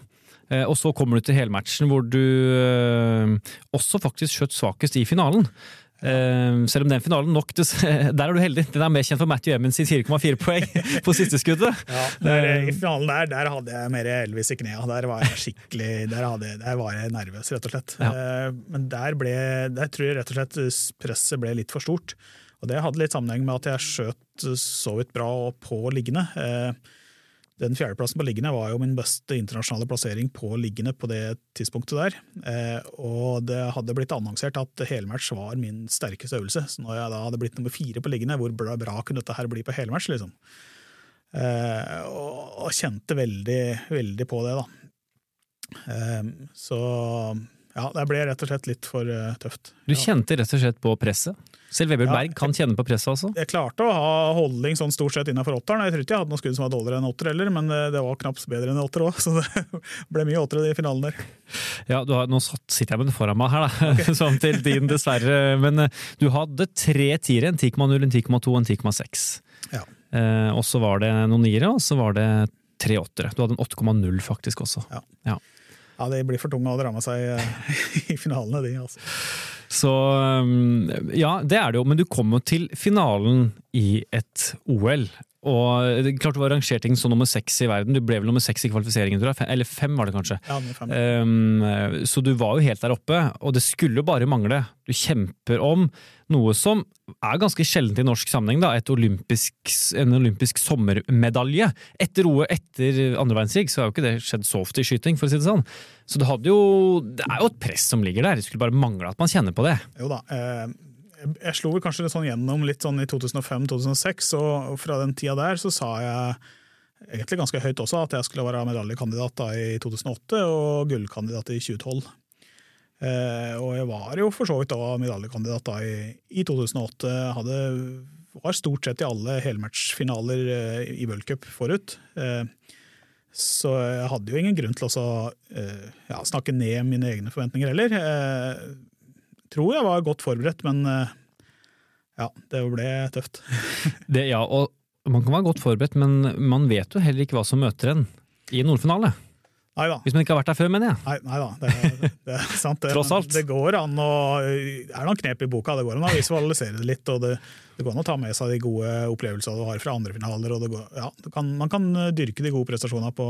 Eh, 0.51 0.65
og 0.65 0.75
så 0.75 0.91
kommer 0.97 1.17
du 1.17 1.29
til 1.29 1.37
helmatchen, 1.37 1.87
hvor 1.87 2.03
du 2.03 2.19
eh, 2.57 3.53
også 3.77 4.01
faktisk 4.03 4.41
skjøt 4.41 4.57
svakest 4.57 4.97
i 4.99 5.05
finalen. 5.07 5.45
Uh, 6.01 6.65
selv 6.71 6.87
om 6.87 6.89
den 6.89 7.03
finalen 7.03 7.29
nok 7.35 7.51
Der 7.57 8.23
er 8.23 8.33
du 8.33 8.39
heldig! 8.41 8.63
Den 8.73 8.81
er 8.81 8.89
mer 8.89 9.05
kjent 9.05 9.21
for 9.21 9.29
Matthew 9.29 9.53
Emmons 9.53 9.77
i 9.83 9.85
4,4 9.85 10.39
poeng 10.41 10.65
på 11.05 11.13
siste 11.13 11.37
skuddet. 11.41 11.83
Ja, 11.85 12.05
der, 12.25 12.47
I 12.65 12.73
finalen 12.73 13.11
der 13.11 13.31
der 13.31 13.51
hadde 13.53 13.75
jeg 13.75 13.93
mer 13.93 14.09
Elvis 14.15 14.49
i 14.53 14.57
knea. 14.59 14.81
Der 14.89 15.09
var 15.11 15.25
jeg 15.27 15.41
skikkelig 15.45 15.91
Der, 16.11 16.25
hadde, 16.25 16.55
der 16.63 16.79
var 16.79 16.97
jeg 16.97 17.13
nervøs, 17.13 17.51
rett 17.53 17.69
og 17.69 17.75
slett. 17.75 17.97
Ja. 18.01 18.11
Uh, 18.11 18.61
men 18.73 18.87
der, 18.91 19.17
ble, 19.19 19.35
der 19.77 19.91
tror 19.93 20.09
jeg 20.09 20.17
rett 20.19 20.33
og 20.33 20.39
slett 20.39 20.97
presset 21.01 21.43
ble 21.43 21.53
litt 21.61 21.73
for 21.73 21.83
stort. 21.83 22.15
Og 22.61 22.69
det 22.69 22.81
hadde 22.81 23.01
litt 23.01 23.13
sammenheng 23.13 23.45
med 23.45 23.61
at 23.61 23.71
jeg 23.73 23.85
skjøt 23.87 24.49
så 24.57 24.95
vidt 24.97 25.13
bra 25.13 25.29
på 25.61 25.83
liggende. 25.93 26.25
Uh, 26.33 26.97
den 27.61 27.77
fjerdeplassen 27.77 28.17
på 28.17 28.25
liggende 28.25 28.51
var 28.55 28.71
jo 28.71 28.79
min 28.81 28.95
beste 28.97 29.37
internasjonale 29.37 29.85
plassering 29.89 30.31
på 30.33 30.55
liggende 30.57 30.93
på 30.97 31.09
det 31.11 31.37
tidspunktet 31.57 31.99
der. 31.99 32.17
Eh, 32.49 32.89
og 32.97 33.45
det 33.45 33.61
hadde 33.75 33.95
blitt 33.97 34.13
annonsert 34.15 34.57
at 34.57 34.83
helmatch 34.89 35.31
var 35.37 35.55
min 35.61 35.85
sterkeste 35.91 36.39
øvelse. 36.39 36.65
Så 36.71 36.83
når 36.83 36.97
jeg 36.97 37.13
da 37.13 37.21
hadde 37.27 37.41
blitt 37.41 37.57
nummer 37.59 37.73
fire 37.73 38.01
på 38.01 38.11
liggende, 38.13 38.39
hvor 38.41 38.55
bra 38.57 38.97
kunne 39.05 39.21
dette 39.21 39.37
her 39.37 39.49
bli 39.51 39.65
på 39.67 39.75
helmatch? 39.77 40.09
Liksom? 40.11 40.33
Eh, 41.37 41.97
og, 42.09 42.57
og, 42.65 42.71
kjente 42.75 43.15
veldig, 43.15 43.63
veldig 43.93 44.27
på 44.27 44.41
det, 44.47 44.57
da. 44.57 44.65
Eh, 45.95 46.31
så 46.57 46.81
ja, 47.77 47.87
det 47.95 48.03
ble 48.09 48.25
rett 48.27 48.43
og 48.43 48.51
slett 48.51 48.67
litt 48.69 48.87
for 48.89 49.07
uh, 49.07 49.31
tøft. 49.41 49.73
Du 49.87 49.95
kjente 49.95 50.37
rett 50.39 50.55
og 50.57 50.61
slett 50.63 50.79
på 50.83 50.95
presset? 50.99 51.37
Selv 51.71 51.93
Weber 51.93 52.09
Berg 52.11 52.33
kan 52.35 52.51
kjenne 52.51 52.75
på 52.75 52.83
presset 52.83 53.13
også? 53.13 53.29
Jeg 53.39 53.47
klarte 53.47 53.85
å 53.87 53.91
ha 53.95 54.15
holdning 54.35 54.75
sånn 54.75 54.91
stort 54.91 55.15
sett 55.15 55.29
innafor 55.31 55.55
åtteren. 55.55 55.85
Jeg 55.87 55.93
tror 55.93 56.03
ikke 56.03 56.13
jeg 56.13 56.23
hadde 56.25 56.33
noe 56.33 56.41
skudd 56.41 56.57
som 56.57 56.65
var 56.65 56.73
dårligere 56.73 56.99
enn 56.99 57.07
åtter 57.07 57.29
heller, 57.31 57.51
men 57.55 57.71
eh, 57.71 57.85
det 57.93 58.01
var 58.03 58.17
knapt 58.19 58.43
bedre 58.51 58.73
enn 58.73 58.81
åtter 58.81 59.05
òg, 59.05 59.19
så 59.23 59.37
det 59.37 59.63
ble 60.11 60.25
mye 60.27 60.41
åttere 60.41 60.67
i 60.67 60.75
finalen 60.75 61.07
der. 61.07 61.21
Ja, 61.87 62.01
har, 62.03 62.27
Nå 62.31 62.41
sitter 62.43 62.91
jeg 62.91 63.01
med 63.01 63.11
det 63.13 63.15
foran 63.15 63.39
meg 63.39 63.55
her, 63.55 63.69
da, 63.69 63.91
okay. 63.93 64.17
sånn 64.19 64.39
til 64.43 64.59
din 64.65 64.91
dessverre. 64.91 65.39
Men 65.63 65.85
eh, 65.85 66.03
du 66.19 66.27
hadde 66.35 66.67
tre 66.75 67.13
tiere, 67.23 67.53
en 67.53 67.61
10,0, 67.61 67.95
en 68.01 68.11
10,2 68.11 68.41
og 68.51 68.59
en 68.59 68.67
10,6. 68.67 69.27
Ja. 69.71 69.85
Eh, 70.11 70.49
og 70.51 70.65
så 70.67 70.83
var 70.83 70.99
det 71.05 71.13
noen 71.31 71.47
niere, 71.47 71.71
og 71.71 71.79
så 71.79 71.95
var 71.99 72.19
det 72.19 72.27
tre 72.81 72.99
åttere. 72.99 73.31
Du 73.31 73.45
hadde 73.45 73.55
en 73.55 73.63
8,0 73.63 74.19
faktisk 74.27 74.65
også. 74.67 74.83
Ja. 74.91 75.01
ja. 75.31 75.39
Ja, 76.01 76.09
de 76.09 76.21
blir 76.25 76.41
for 76.41 76.49
tunge 76.49 76.73
å 76.73 76.79
dra 76.79 76.89
med 76.93 77.05
seg 77.05 77.35
eh, 77.35 77.73
i 78.13 78.17
finalene, 78.17 78.63
de. 78.65 78.75
altså. 78.81 79.01
Så 79.71 79.91
um, 80.41 80.89
ja, 81.15 81.37
det 81.47 81.59
er 81.59 81.71
det 81.71 81.79
jo, 81.79 81.87
men 81.87 81.99
du 81.99 82.07
kom 82.09 82.33
jo 82.35 82.41
til 82.43 82.65
finalen 82.75 83.51
i 83.77 84.01
et 84.11 84.49
OL. 84.65 85.05
Og 85.47 86.09
klart 86.21 86.35
du 86.37 86.41
var 86.41 86.51
rangert 86.53 86.83
inn 86.85 86.97
som 86.99 87.13
nummer 87.13 87.29
seks 87.29 87.55
i 87.63 87.69
verden. 87.69 87.95
Du 87.95 88.01
ble 88.03 88.19
vel 88.19 88.27
nummer 88.29 88.43
seks 88.43 88.67
i 88.67 88.69
kvalifiseringen, 88.73 89.21
tror 89.21 89.31
jeg. 89.31 89.47
Eller 89.49 89.69
fem, 89.69 89.95
var 89.97 90.09
det 90.09 90.13
kanskje. 90.17 90.37
Ja, 90.49 90.57
fem. 90.77 90.91
Um, 90.91 92.01
så 92.09 92.21
du 92.25 92.33
var 92.37 92.57
jo 92.57 92.65
helt 92.67 92.83
der 92.83 92.93
oppe, 92.93 93.23
og 93.39 93.55
det 93.55 93.63
skulle 93.65 94.01
jo 94.01 94.07
bare 94.09 94.29
mangle. 94.29 94.63
Du 94.85 94.93
kjemper 94.93 95.63
om 95.63 95.87
noe 96.33 96.53
som 96.57 96.83
er 97.21 97.39
ganske 97.41 97.65
sjeldent 97.67 97.99
i 98.01 98.05
norsk 98.07 98.29
sammenheng. 98.31 98.61
da, 98.63 98.73
olympisk, 98.93 99.55
En 99.97 100.13
olympisk 100.13 100.57
sommermedalje. 100.57 101.71
Etter 101.99 102.27
OE 102.29 102.47
etter 102.49 103.17
andre 103.19 103.41
verdenskrig 103.41 103.69
så 103.69 103.81
har 103.81 103.89
jo 103.89 103.95
ikke 103.95 104.07
det 104.07 104.15
skjedd 104.23 104.47
så 104.47 104.61
ofte 104.61 104.81
i 104.81 104.87
skyting, 104.87 105.17
for 105.17 105.27
å 105.27 105.31
si 105.31 105.41
det 105.41 105.47
sånn. 105.47 105.65
Så 106.05 106.21
det, 106.21 106.27
jo, 106.47 107.01
det 107.01 107.27
er 107.27 107.43
jo 107.43 107.51
et 107.51 107.59
press 107.59 107.89
som 107.91 108.03
ligger 108.03 108.23
der. 108.23 108.39
Det 108.39 108.47
skulle 108.47 108.63
bare 108.63 108.75
mangle 108.75 109.11
at 109.11 109.19
man 109.19 109.31
kjenner 109.31 109.55
på 109.55 109.67
det. 109.67 109.77
Jo 109.99 110.09
da. 110.11 110.21
Eh, 110.31 110.71
jeg 111.21 111.57
slo 111.59 111.73
vel 111.75 111.83
kanskje 111.83 112.09
sånn 112.09 112.25
gjennom 112.25 112.63
litt 112.65 112.81
sånn 112.81 113.01
i 113.03 113.07
2005-2006, 113.09 114.33
og 114.39 114.79
fra 114.81 114.97
den 115.03 115.13
tida 115.17 115.35
der 115.37 115.59
så 115.61 115.69
sa 115.73 115.91
jeg 116.01 116.39
egentlig 117.09 117.41
ganske 117.41 117.61
høyt 117.61 117.81
også 117.81 118.03
at 118.05 118.15
jeg 118.17 118.27
skulle 118.27 118.45
være 118.45 118.65
medaljekandidat 118.69 119.37
da 119.39 119.51
i 119.57 119.77
2008 119.81 120.41
og 120.45 120.91
gullkandidat 120.91 121.53
i 121.53 121.59
2012. 121.61 122.09
Eh, 123.01 123.53
og 123.57 123.73
jeg 123.79 123.87
var 123.89 124.19
jo 124.19 124.29
for 124.33 124.49
så 124.49 124.59
vidt 124.59 124.73
da 124.73 124.95
medaljekandidat 125.01 125.65
da 125.65 125.79
i, 125.81 125.93
i 126.29 126.45
2008. 126.45 127.13
Hadde, 127.37 127.61
var 128.43 128.57
stort 128.57 128.85
sett 128.85 129.01
i 129.01 129.07
alle 129.07 129.39
helmatchfinaler 129.41 130.43
eh, 130.55 130.91
i 131.01 131.07
v-cup 131.09 131.47
forut. 131.49 131.97
Eh, 132.13 132.43
så 133.31 133.73
jeg 133.79 134.11
hadde 134.11 134.33
jo 134.33 134.41
ingen 134.41 134.57
grunn 134.57 134.75
til 134.75 134.89
å 134.89 135.07
ja, 135.31 136.17
snakke 136.27 136.51
ned 136.51 136.83
mine 136.89 137.07
egne 137.13 137.31
forventninger 137.31 137.69
heller. 137.71 137.93
Jeg 137.95 139.53
tror 139.55 139.69
jeg 139.71 139.85
var 139.87 140.03
godt 140.03 140.25
forberedt, 140.25 140.65
men 140.67 140.81
ja, 140.83 142.27
det 142.51 142.65
ble 142.73 142.89
tøft. 143.15 143.39
det, 144.11 144.25
ja, 144.33 144.41
og 144.43 144.75
man 145.07 145.23
kan 145.23 145.37
være 145.37 145.47
godt 145.47 145.63
forberedt, 145.63 145.95
men 145.95 146.43
man 146.43 146.67
vet 146.67 146.91
jo 146.91 146.99
heller 146.99 147.23
ikke 147.23 147.39
hva 147.39 147.45
som 147.47 147.63
møter 147.63 147.93
en 147.93 148.03
i 148.51 148.59
en 148.59 148.67
nordfinale. 148.67 149.13
Nei 149.81 149.87
da. 149.89 149.97
Hvis 150.05 150.13
man 150.13 150.25
ikke 150.25 150.35
har 150.35 150.41
vært 150.43 150.51
der 150.51 150.59
før, 150.59 150.69
mener 150.75 150.91
jeg. 150.91 150.99
Nei, 151.07 151.15
nei 151.25 151.39
da, 151.41 151.49
det, 151.63 152.11
det 152.29 152.35
er 152.37 152.51
sant. 152.61 152.81
Det, 152.83 152.91
Tross 152.95 153.11
alt. 153.15 153.31
Det 153.33 153.43
går 153.49 153.79
an 153.79 153.97
å 153.97 154.11
Det 154.45 154.93
er 154.93 155.07
noen 155.07 155.21
knep 155.23 155.41
i 155.41 155.49
boka. 155.49 155.75
Det 155.79 155.87
går 155.87 155.97
an 155.97 156.05
å 156.05 156.13
visualisere 156.13 156.77
det 156.77 156.85
litt. 156.91 157.09
og 157.09 157.23
det, 157.25 157.33
det 157.79 157.87
går 157.87 157.95
an 157.95 158.03
å 158.03 158.05
ta 158.11 158.19
med 158.21 158.37
seg 158.37 158.53
de 158.53 158.61
gode 158.61 158.93
opplevelsene 159.15 159.57
du 159.57 159.65
har 159.71 159.81
fra 159.81 159.97
andre 159.97 160.13
finaler. 160.19 160.53
og 160.53 160.61
det 160.61 160.71
går, 160.75 160.85
ja, 161.01 161.09
kan, 161.33 161.49
Man 161.57 161.73
kan 161.73 161.89
dyrke 162.13 162.45
de 162.45 162.53
gode 162.53 162.69
prestasjonene 162.69 163.13
på 163.17 163.27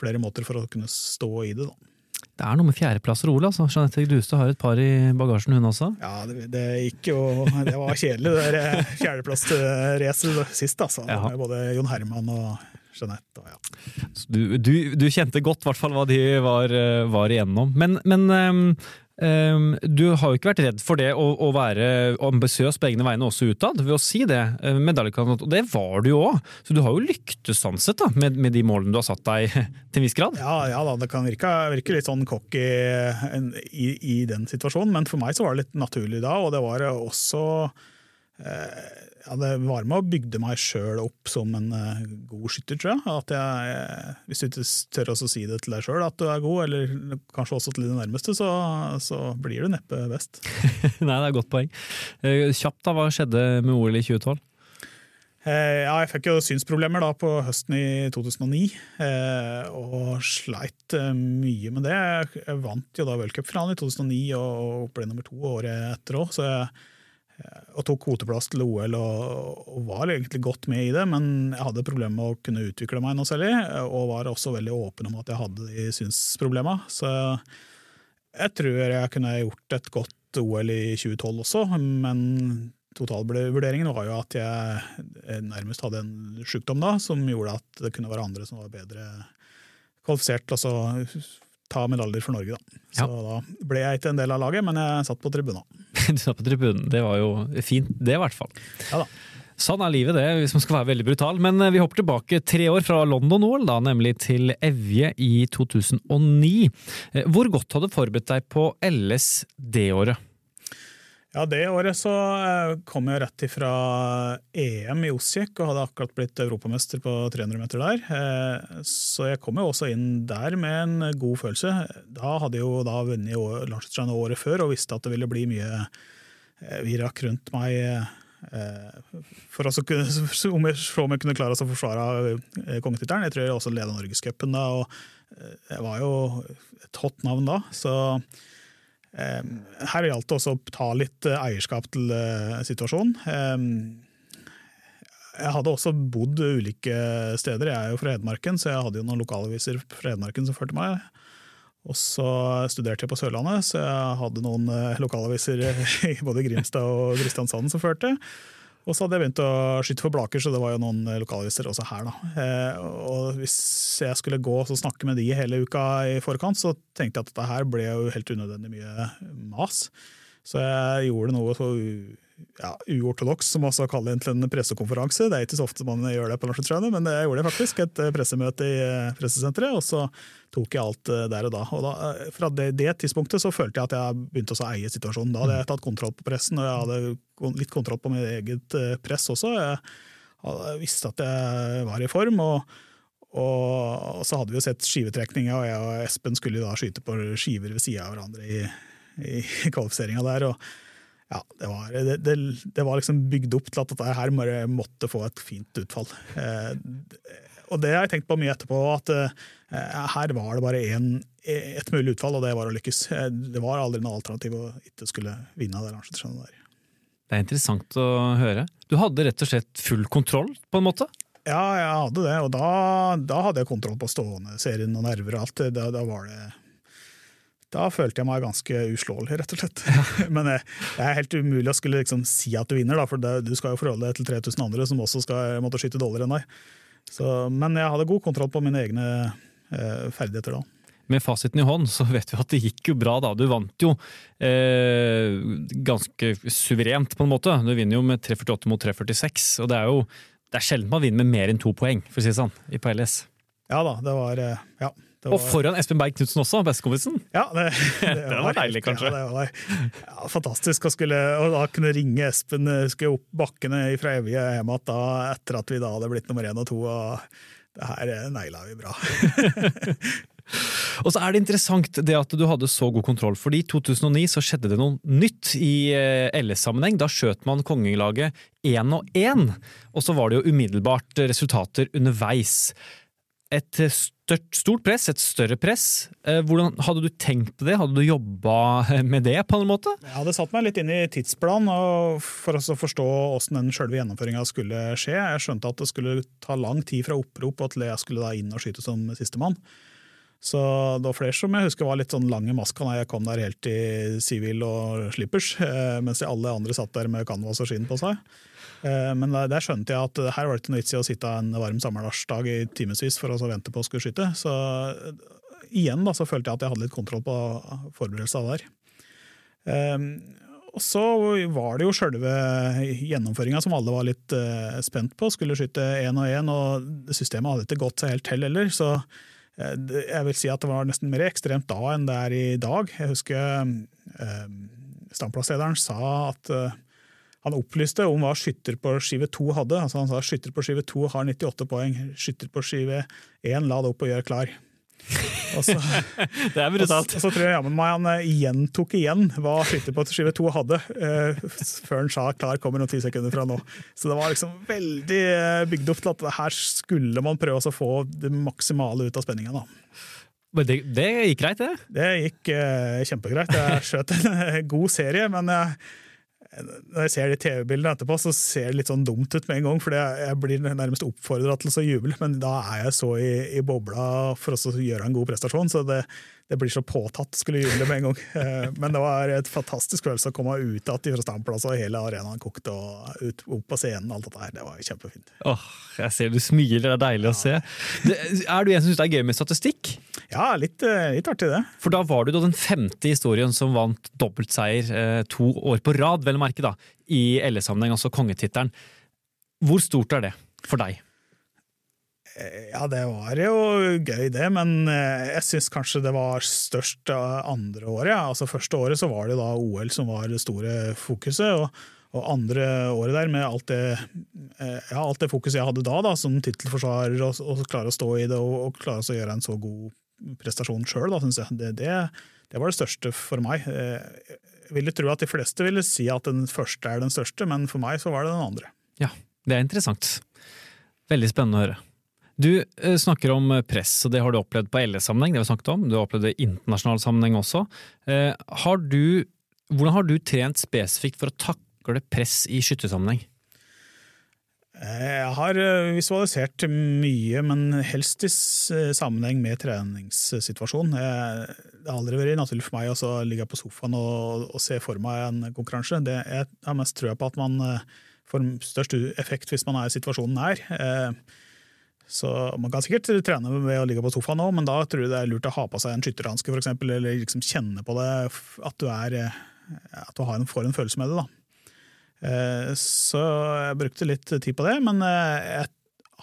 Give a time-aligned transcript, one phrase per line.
[0.00, 1.70] flere måter for å kunne stå i det.
[1.70, 1.88] da.
[2.32, 3.50] Det er noe med fjerdeplasser, Ole.
[3.50, 3.68] Altså.
[3.70, 5.92] Jeanette Grustad har et par i bagasjen, hun også.
[6.00, 7.18] Ja, det, det gikk jo
[7.68, 11.04] Det var kjedelig, det eh, fjerdeplassracet sist, altså.
[11.06, 11.20] Ja.
[11.28, 13.40] Med både Jon Herman og Jeanette.
[13.40, 14.08] Og ja.
[14.28, 17.72] Du, du, du kjente godt hvert fall hva de var, eh, var igjennom.
[17.78, 18.60] Men, men um,
[19.22, 21.86] um, du har jo ikke vært redd for det å, å være
[22.22, 24.40] ambisiøs på egne vegne også utad, ved å si det.
[24.62, 25.46] eh, Medaljekandidat.
[25.46, 28.54] Og det var du jo òg, så du har jo lyktes sånn sett med, med
[28.56, 29.48] de målene du har satt deg
[29.92, 30.40] til en viss grad.
[30.40, 32.66] Ja, ja da, det kan virke, virke litt sånn cocky
[33.70, 36.62] i, i den situasjonen, men for meg så var det litt naturlig da, og det
[36.64, 37.42] var også
[38.44, 42.78] eh, ja, Det var med og bygde meg sjøl opp som en uh, god skytter,
[42.82, 43.02] tror jeg.
[43.12, 43.72] At jeg.
[43.76, 44.66] eh, Hvis du ikke
[44.98, 47.86] tør å si det til deg sjøl at du er god, eller kanskje også til
[47.88, 48.48] de nærmeste, så,
[49.02, 50.42] så blir du neppe best.
[51.06, 51.70] Nei, det er et godt poeng.
[52.24, 54.40] Uh, Kjapt, da, hva skjedde med OL i 2012?
[55.42, 55.50] Uh,
[55.82, 58.60] ja, jeg fikk jo synsproblemer da på høsten i 2009,
[59.02, 61.96] eh, og sleit mye med det.
[62.44, 66.46] Jeg vant jo da v-cupfinalen i 2009 og ble nummer to året etter òg, så
[66.46, 66.68] jeg
[67.72, 71.24] og tok kvoteplass til OL og, og var egentlig godt med i det, men
[71.54, 73.52] jeg hadde problemer med å kunne utvikle meg noe særlig,
[73.86, 76.88] og var også veldig åpen om at jeg hadde de synsproblemene.
[76.92, 77.10] Så
[78.32, 82.20] jeg tror jeg kunne gjort et godt OL i 2012 også, men
[82.96, 88.10] totalvurderingen var jo at jeg nærmest hadde en sykdom da, som gjorde at det kunne
[88.12, 89.06] være andre som var bedre
[90.04, 90.72] kvalifisert altså
[91.72, 92.56] ta medaljer for Norge.
[92.58, 92.78] Da.
[93.00, 95.64] Så da ble jeg ikke en del av laget, men jeg satt på tribunen.
[96.12, 98.50] Du satt på tribunen, det var jo fint det i hvert fall.
[98.92, 99.10] Ja da.
[99.62, 101.38] Sånn er livet det, hvis man skal være veldig brutal.
[101.42, 106.50] Men eh, vi hopper tilbake tre år fra London-OL, da, nemlig til Evje i 2009.
[107.12, 110.18] Eh, Hvor godt hadde du forberedt deg på LS det året?
[111.32, 113.68] Ja, Det året så eh, kom jeg rett ifra
[114.52, 118.02] EM i Osijek og hadde akkurat blitt europamester på 300 meter der.
[118.04, 121.72] Eh, Så jeg kom jo også inn der med en god følelse.
[122.12, 123.32] Da hadde jeg jo da vunnet
[123.72, 127.80] landslagsrennet året før og visste at det ville bli mye eh, virak rundt meg.
[129.54, 130.04] For å kunne,
[130.58, 132.36] om jeg, så om jeg kunne klare å forsvare
[132.84, 133.24] kongetittelen.
[133.24, 136.14] Jeg tror jeg også leda Norgescupen da, og jeg var jo
[136.82, 137.62] et hot navn da.
[137.72, 137.94] så
[139.12, 143.12] Her gjaldt det også å ta litt eh, eierskap til eh, situasjonen.
[143.28, 143.66] Eh,
[145.42, 146.96] Jeg hadde også bodd ulike
[147.40, 147.70] steder.
[147.72, 150.76] Jeg er jo fra Hedmarken, så jeg hadde jo noen lokalaviser fra Hedmarken som førte
[150.76, 151.00] meg.
[151.88, 152.24] Og så
[152.70, 155.60] studerte jeg på Sørlandet, så jeg hadde noen eh, lokalaviser
[156.12, 158.14] i både Grimstad og Kristiansand som førte.
[158.82, 159.50] Og så hadde jeg begynt å
[159.86, 162.08] skyte for Blaker, så det var jo noen lokalister også her.
[162.08, 162.14] da.
[162.42, 163.54] Eh, og hvis
[164.02, 167.30] jeg skulle gå og snakke med de hele uka i forkant, så tenkte jeg at
[167.30, 169.08] dette her ble jo helt unødvendig mye
[169.54, 169.86] mas.
[170.42, 171.70] Så jeg gjorde noe så
[172.60, 175.28] ja, uortodoks som også kaller det en pressekonferanse.
[175.30, 177.82] Det er ikke så ofte man gjør det på landslagsrennet, men jeg gjorde det faktisk.
[177.84, 180.04] Et eh, pressemøte i eh, pressesenteret, og så
[180.54, 181.64] tok jeg alt eh, der og da.
[181.76, 181.94] Og da,
[182.36, 185.34] fra det, det tidspunktet så følte jeg at jeg begynte å eie situasjonen.
[185.34, 188.78] Da hadde jeg tatt kontroll på pressen, og jeg hadde litt kontroll på mitt eget
[189.02, 189.52] press også.
[189.56, 189.82] Jeg
[190.46, 192.40] hadde visst at jeg var i form.
[192.44, 192.80] og
[193.32, 197.14] og så hadde vi jo sett skivetrekninga, og jeg og Espen skulle da skyte på
[197.40, 198.58] skiver ved sida av hverandre i,
[199.24, 199.40] i
[199.72, 200.50] kvalifiseringa der.
[200.50, 200.66] og
[201.32, 202.36] ja, det var, det, det,
[202.76, 206.08] det var liksom bygd opp til at dette her bare måtte få et fint utfall.
[206.36, 206.72] Eh,
[207.72, 209.36] og det har jeg tenkt på mye etterpå, at eh,
[210.12, 211.14] her var det bare en,
[211.48, 213.00] et mulig utfall, og det var å lykkes.
[213.16, 216.60] Eh, det var aldri noe alternativ å ikke skulle vinne det der.
[217.32, 218.66] Det er interessant å høre.
[218.92, 221.08] Du hadde rett og slett full kontroll, på en måte?
[221.48, 222.66] Ja, jeg hadde det, og da,
[223.18, 225.64] da hadde jeg kontroll på stående serien og nerver og alt.
[225.74, 226.42] Da, da var det
[227.72, 229.84] da følte jeg meg ganske uslåelig, rett og slett.
[230.34, 230.66] Men eh,
[230.98, 233.54] det er helt umulig å skulle liksom si at du vinner, da, for det, du
[233.58, 236.60] skal jo forholde deg til 3000 andre som også skal måtte skyte dårligere enn deg.
[237.12, 239.08] Så, men jeg hadde god kontroll på mine egne
[239.72, 240.62] eh, ferdigheter da.
[241.10, 243.32] Med fasiten i hånd så vet vi at det gikk jo bra da.
[243.36, 243.94] Du vant jo
[244.40, 245.34] eh,
[245.84, 247.56] ganske suverent, på en måte.
[247.66, 250.04] Du vinner jo med 3,48 mot 3,46, og det er jo
[250.52, 252.52] det er sjelden man vinner med mer enn to poeng, for å si det sånn,
[252.68, 253.22] i på LS.
[253.72, 254.90] Ja da, det var, eh, ja,
[255.30, 257.20] var Og foran Espen Berg Knutsen også, bestekompisen!
[257.34, 257.68] Ja, det,
[258.02, 259.10] Det var deilig, kanskje.
[259.10, 263.26] Ja, det var ja, fantastisk å skulle og da kunne ringe Espen eh, skulle opp
[263.44, 266.82] bakkene fra evige hjem igjen etter at vi da hadde blitt nummer én og to.
[266.88, 268.92] og det her eh, naila vi bra.
[271.06, 274.24] Og så er det interessant det at du hadde så god kontroll, fordi i 2009
[274.34, 276.98] så skjedde det noe nytt i eh, LS-sammenheng.
[277.00, 279.48] Da skjøt man kongelaget én og én,
[279.94, 282.74] og så var det jo umiddelbart resultater underveis.
[283.54, 283.80] Et
[284.32, 286.08] størt, stort press, et større press.
[286.24, 287.76] Eh, hvordan Hadde du tenkt det?
[287.78, 289.92] Hadde du jobba med det på en måte?
[290.02, 294.44] Jeg hadde satt meg litt inn i tidsplanen for å forstå hvordan den selve gjennomføringa
[294.48, 295.16] skulle skje.
[295.18, 298.34] Jeg skjønte at det skulle ta lang tid fra opprop og til jeg skulle da
[298.36, 299.58] inn og skyte som sistemann.
[300.42, 300.58] Så
[300.98, 303.28] det var flere som jeg husker var litt sånn lang i maska når jeg kom
[303.28, 307.70] der helt i sivil og slippers, eh, mens alle andre satt der med canvas og
[307.70, 308.18] skinn på seg.
[308.82, 311.30] Eh, men der, skjønte jeg at her var det ikke noe vits i å sitte
[311.38, 314.32] en varm sommerdagsdag i timevis for å vente på å skulle skyte.
[314.38, 314.52] Så
[315.70, 317.36] igjen da, så følte jeg at jeg hadde litt kontroll på
[317.96, 318.64] forberedelsene der.
[319.62, 320.06] Um,
[320.72, 321.02] og så
[321.52, 322.30] var det jo sjølve
[322.96, 325.28] gjennomføringa som alle var litt uh, spent på.
[325.30, 328.72] Skulle skyte én og én, og systemet hadde ikke gått seg helt til heller.
[328.72, 328.96] Så
[329.52, 332.88] jeg vil si at det var nesten mer ekstremt da enn det er i dag.
[332.96, 333.68] Jeg husker
[335.12, 335.98] standplasslederen sa
[336.30, 336.48] at
[337.42, 339.78] han opplyste om hva skytter på skive 2 hadde.
[339.82, 343.02] Altså han sa skytter på skive 2 har 98 poeng, skytter på skive
[343.42, 344.52] 1 la det opp og gjør klar.
[345.66, 345.74] Så,
[346.54, 347.12] det er brutalt.
[347.12, 350.52] Og så, tror jeg jammen meg han eh, gjentok igjen hva skytter på skive 2
[350.54, 351.42] hadde, uh,
[351.84, 353.58] før han sa klar kommer noen ti sekunder fra nå.
[353.98, 357.74] Så det var liksom veldig uh, bygd opp til at her skulle man prøve å
[357.74, 359.64] få det maksimale ut av spenninga.
[360.56, 361.72] Men det, det, gikk greit, det?
[362.00, 363.52] Det gikk uh, kjempegreit.
[363.58, 364.32] Jeg skjøt en
[364.72, 365.76] god serie, men jeg
[366.60, 369.68] når jeg ser de TV-bildene etterpå, så ser det litt sånn dumt ut med en
[369.70, 369.78] gang.
[369.80, 373.64] For jeg blir nærmest oppfordra til å juble, men da er jeg så i, i
[373.64, 375.72] bobla for å gjøre en god prestasjon.
[375.72, 376.02] Så det,
[376.52, 378.18] det blir så påtatt skulle juble med en gang.
[378.36, 382.00] Eh, men det var et fantastisk følelse å komme ut igjen fra standplass, og hele
[382.04, 384.50] arenaen kokte, og ut, opp på scenen alt dette her.
[384.52, 385.32] Det var kjempefint.
[385.48, 385.62] Åh,
[385.96, 387.32] jeg ser du smiler, det er deilig ja.
[387.32, 387.54] å se.
[388.04, 389.94] Det, er du en som syns det er gøy med statistikk?
[390.34, 391.62] Ja, litt, eh, litt, artig det.
[391.80, 395.96] For da var du da den femte historien som vant dobbeltseier eh, to år på
[395.96, 396.74] rad, vel å merke, da,
[397.08, 398.68] i LS-sammenheng, altså kongetittelen.
[399.64, 400.34] Hvor stort er det
[400.68, 401.00] for deg?
[402.72, 403.56] Ja, det var jo
[404.00, 408.14] gøy, det, men eh, jeg syns kanskje det var størst andre året.
[408.16, 411.50] Altså Første året så var det da OL som var det store fokuset.
[411.52, 411.68] og,
[412.12, 413.96] og andre året der, med alt det,
[414.60, 417.94] eh, ja, alt det fokuset jeg hadde da, da som tittelforsvarer, og, og, klare å
[417.94, 421.56] stå i det og, og klare å gjøre en så god prestasjon sjøl, syns jeg.
[421.56, 421.94] Det, det,
[422.52, 423.64] det, var det største for meg.
[423.64, 424.36] Eh,
[424.68, 427.64] jeg ville tro at de fleste ville si at den første er den største, men
[427.70, 428.74] for meg så var det den andre.
[429.00, 429.08] Ja,
[429.48, 430.18] det er interessant.
[431.12, 431.80] Veldig spennende å høre.
[432.42, 435.34] Du eh, snakker om eh, press, og det har du opplevd på LS-sammenheng.
[435.34, 435.88] det vi snakket om.
[435.88, 437.66] Du har opplevd det i internasjonal sammenheng også.
[438.10, 438.32] Eh,
[438.64, 439.28] har du,
[439.70, 443.22] hvordan har du trent spesifikt for å takle press i skyttersammenheng?
[444.82, 445.58] Jeg har
[445.94, 448.30] visualisert mye, men helst i
[448.96, 450.96] sammenheng med treningssituasjonen.
[450.96, 454.98] Det har aldri vært naturlig for meg å ligge på sofaen og, og se for
[455.04, 456.00] meg en konkurranse.
[456.02, 457.60] Det, jeg har mest trua på at man
[458.32, 460.66] får størst effekt hvis man er i situasjonen nær.
[462.08, 462.28] Så
[462.60, 465.20] Man kan sikkert trene ved å ligge på sofaen òg, men da tror jeg det
[465.22, 468.10] er lurt å ha på seg en skytterhanske f.eks., eller liksom kjenne på det,
[468.68, 469.16] at du, er,
[470.02, 471.22] at du en, får en følelse med det.
[471.22, 471.28] da.
[472.22, 473.20] Eh, så
[473.66, 475.70] jeg brukte litt tid på det, men eh, jeg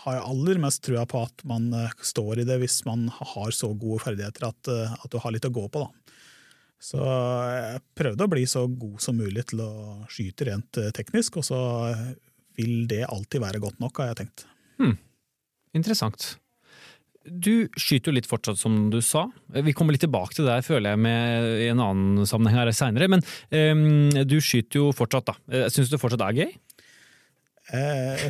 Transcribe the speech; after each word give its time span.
har 0.05 0.21
aller 0.21 0.61
mest 0.63 0.83
trua 0.85 1.03
på 1.09 1.25
at 1.25 1.43
man 1.49 1.67
eh, 1.75 1.95
står 2.05 2.39
i 2.39 2.47
det 2.47 2.59
hvis 2.61 2.79
man 2.87 3.09
har 3.11 3.51
så 3.55 3.73
gode 3.73 3.99
ferdigheter 4.05 4.47
at, 4.47 4.71
at 4.95 5.09
du 5.11 5.19
har 5.19 5.35
litt 5.35 5.47
å 5.49 5.53
gå 5.53 5.65
på. 5.67 5.83
da. 5.83 6.15
Så 6.79 7.03
jeg 7.03 7.83
prøvde 7.99 8.23
å 8.23 8.31
bli 8.31 8.45
så 8.47 8.63
god 8.71 9.03
som 9.03 9.19
mulig 9.19 9.49
til 9.49 9.65
å 9.65 9.71
skyte 10.07 10.47
rent 10.47 10.79
teknisk, 10.95 11.41
og 11.41 11.43
så 11.49 11.59
vil 12.55 12.85
det 12.87 13.03
alltid 13.03 13.43
være 13.43 13.59
godt 13.59 13.81
nok, 13.83 13.99
har 13.99 14.13
jeg 14.13 14.21
tenkt. 14.21 14.45
Hmm. 14.79 14.95
Interessant. 15.77 16.37
Du 17.29 17.67
skyter 17.77 18.09
jo 18.09 18.15
litt 18.15 18.29
fortsatt, 18.29 18.57
som 18.57 18.87
du 18.89 19.01
sa. 19.05 19.25
Vi 19.53 19.73
kommer 19.77 19.93
litt 19.93 20.01
tilbake 20.05 20.33
til 20.37 20.47
det, 20.47 20.61
føler 20.65 20.95
jeg, 20.95 21.01
med, 21.03 21.49
i 21.61 21.67
en 21.69 21.83
annen 21.83 22.25
sammenheng 22.29 22.61
her 22.61 22.71
seinere. 22.73 23.09
Men 23.11 23.21
um, 23.53 24.09
du 24.25 24.39
skyter 24.41 24.81
jo 24.81 24.89
fortsatt, 24.95 25.29
da. 25.29 25.35
Eh, 25.51 25.67
Syns 25.69 25.91
du 25.91 25.97
det 25.97 26.01
fortsatt 26.01 26.23
er 26.25 26.39
gøy? 26.39 26.55
Eh, 27.69 28.23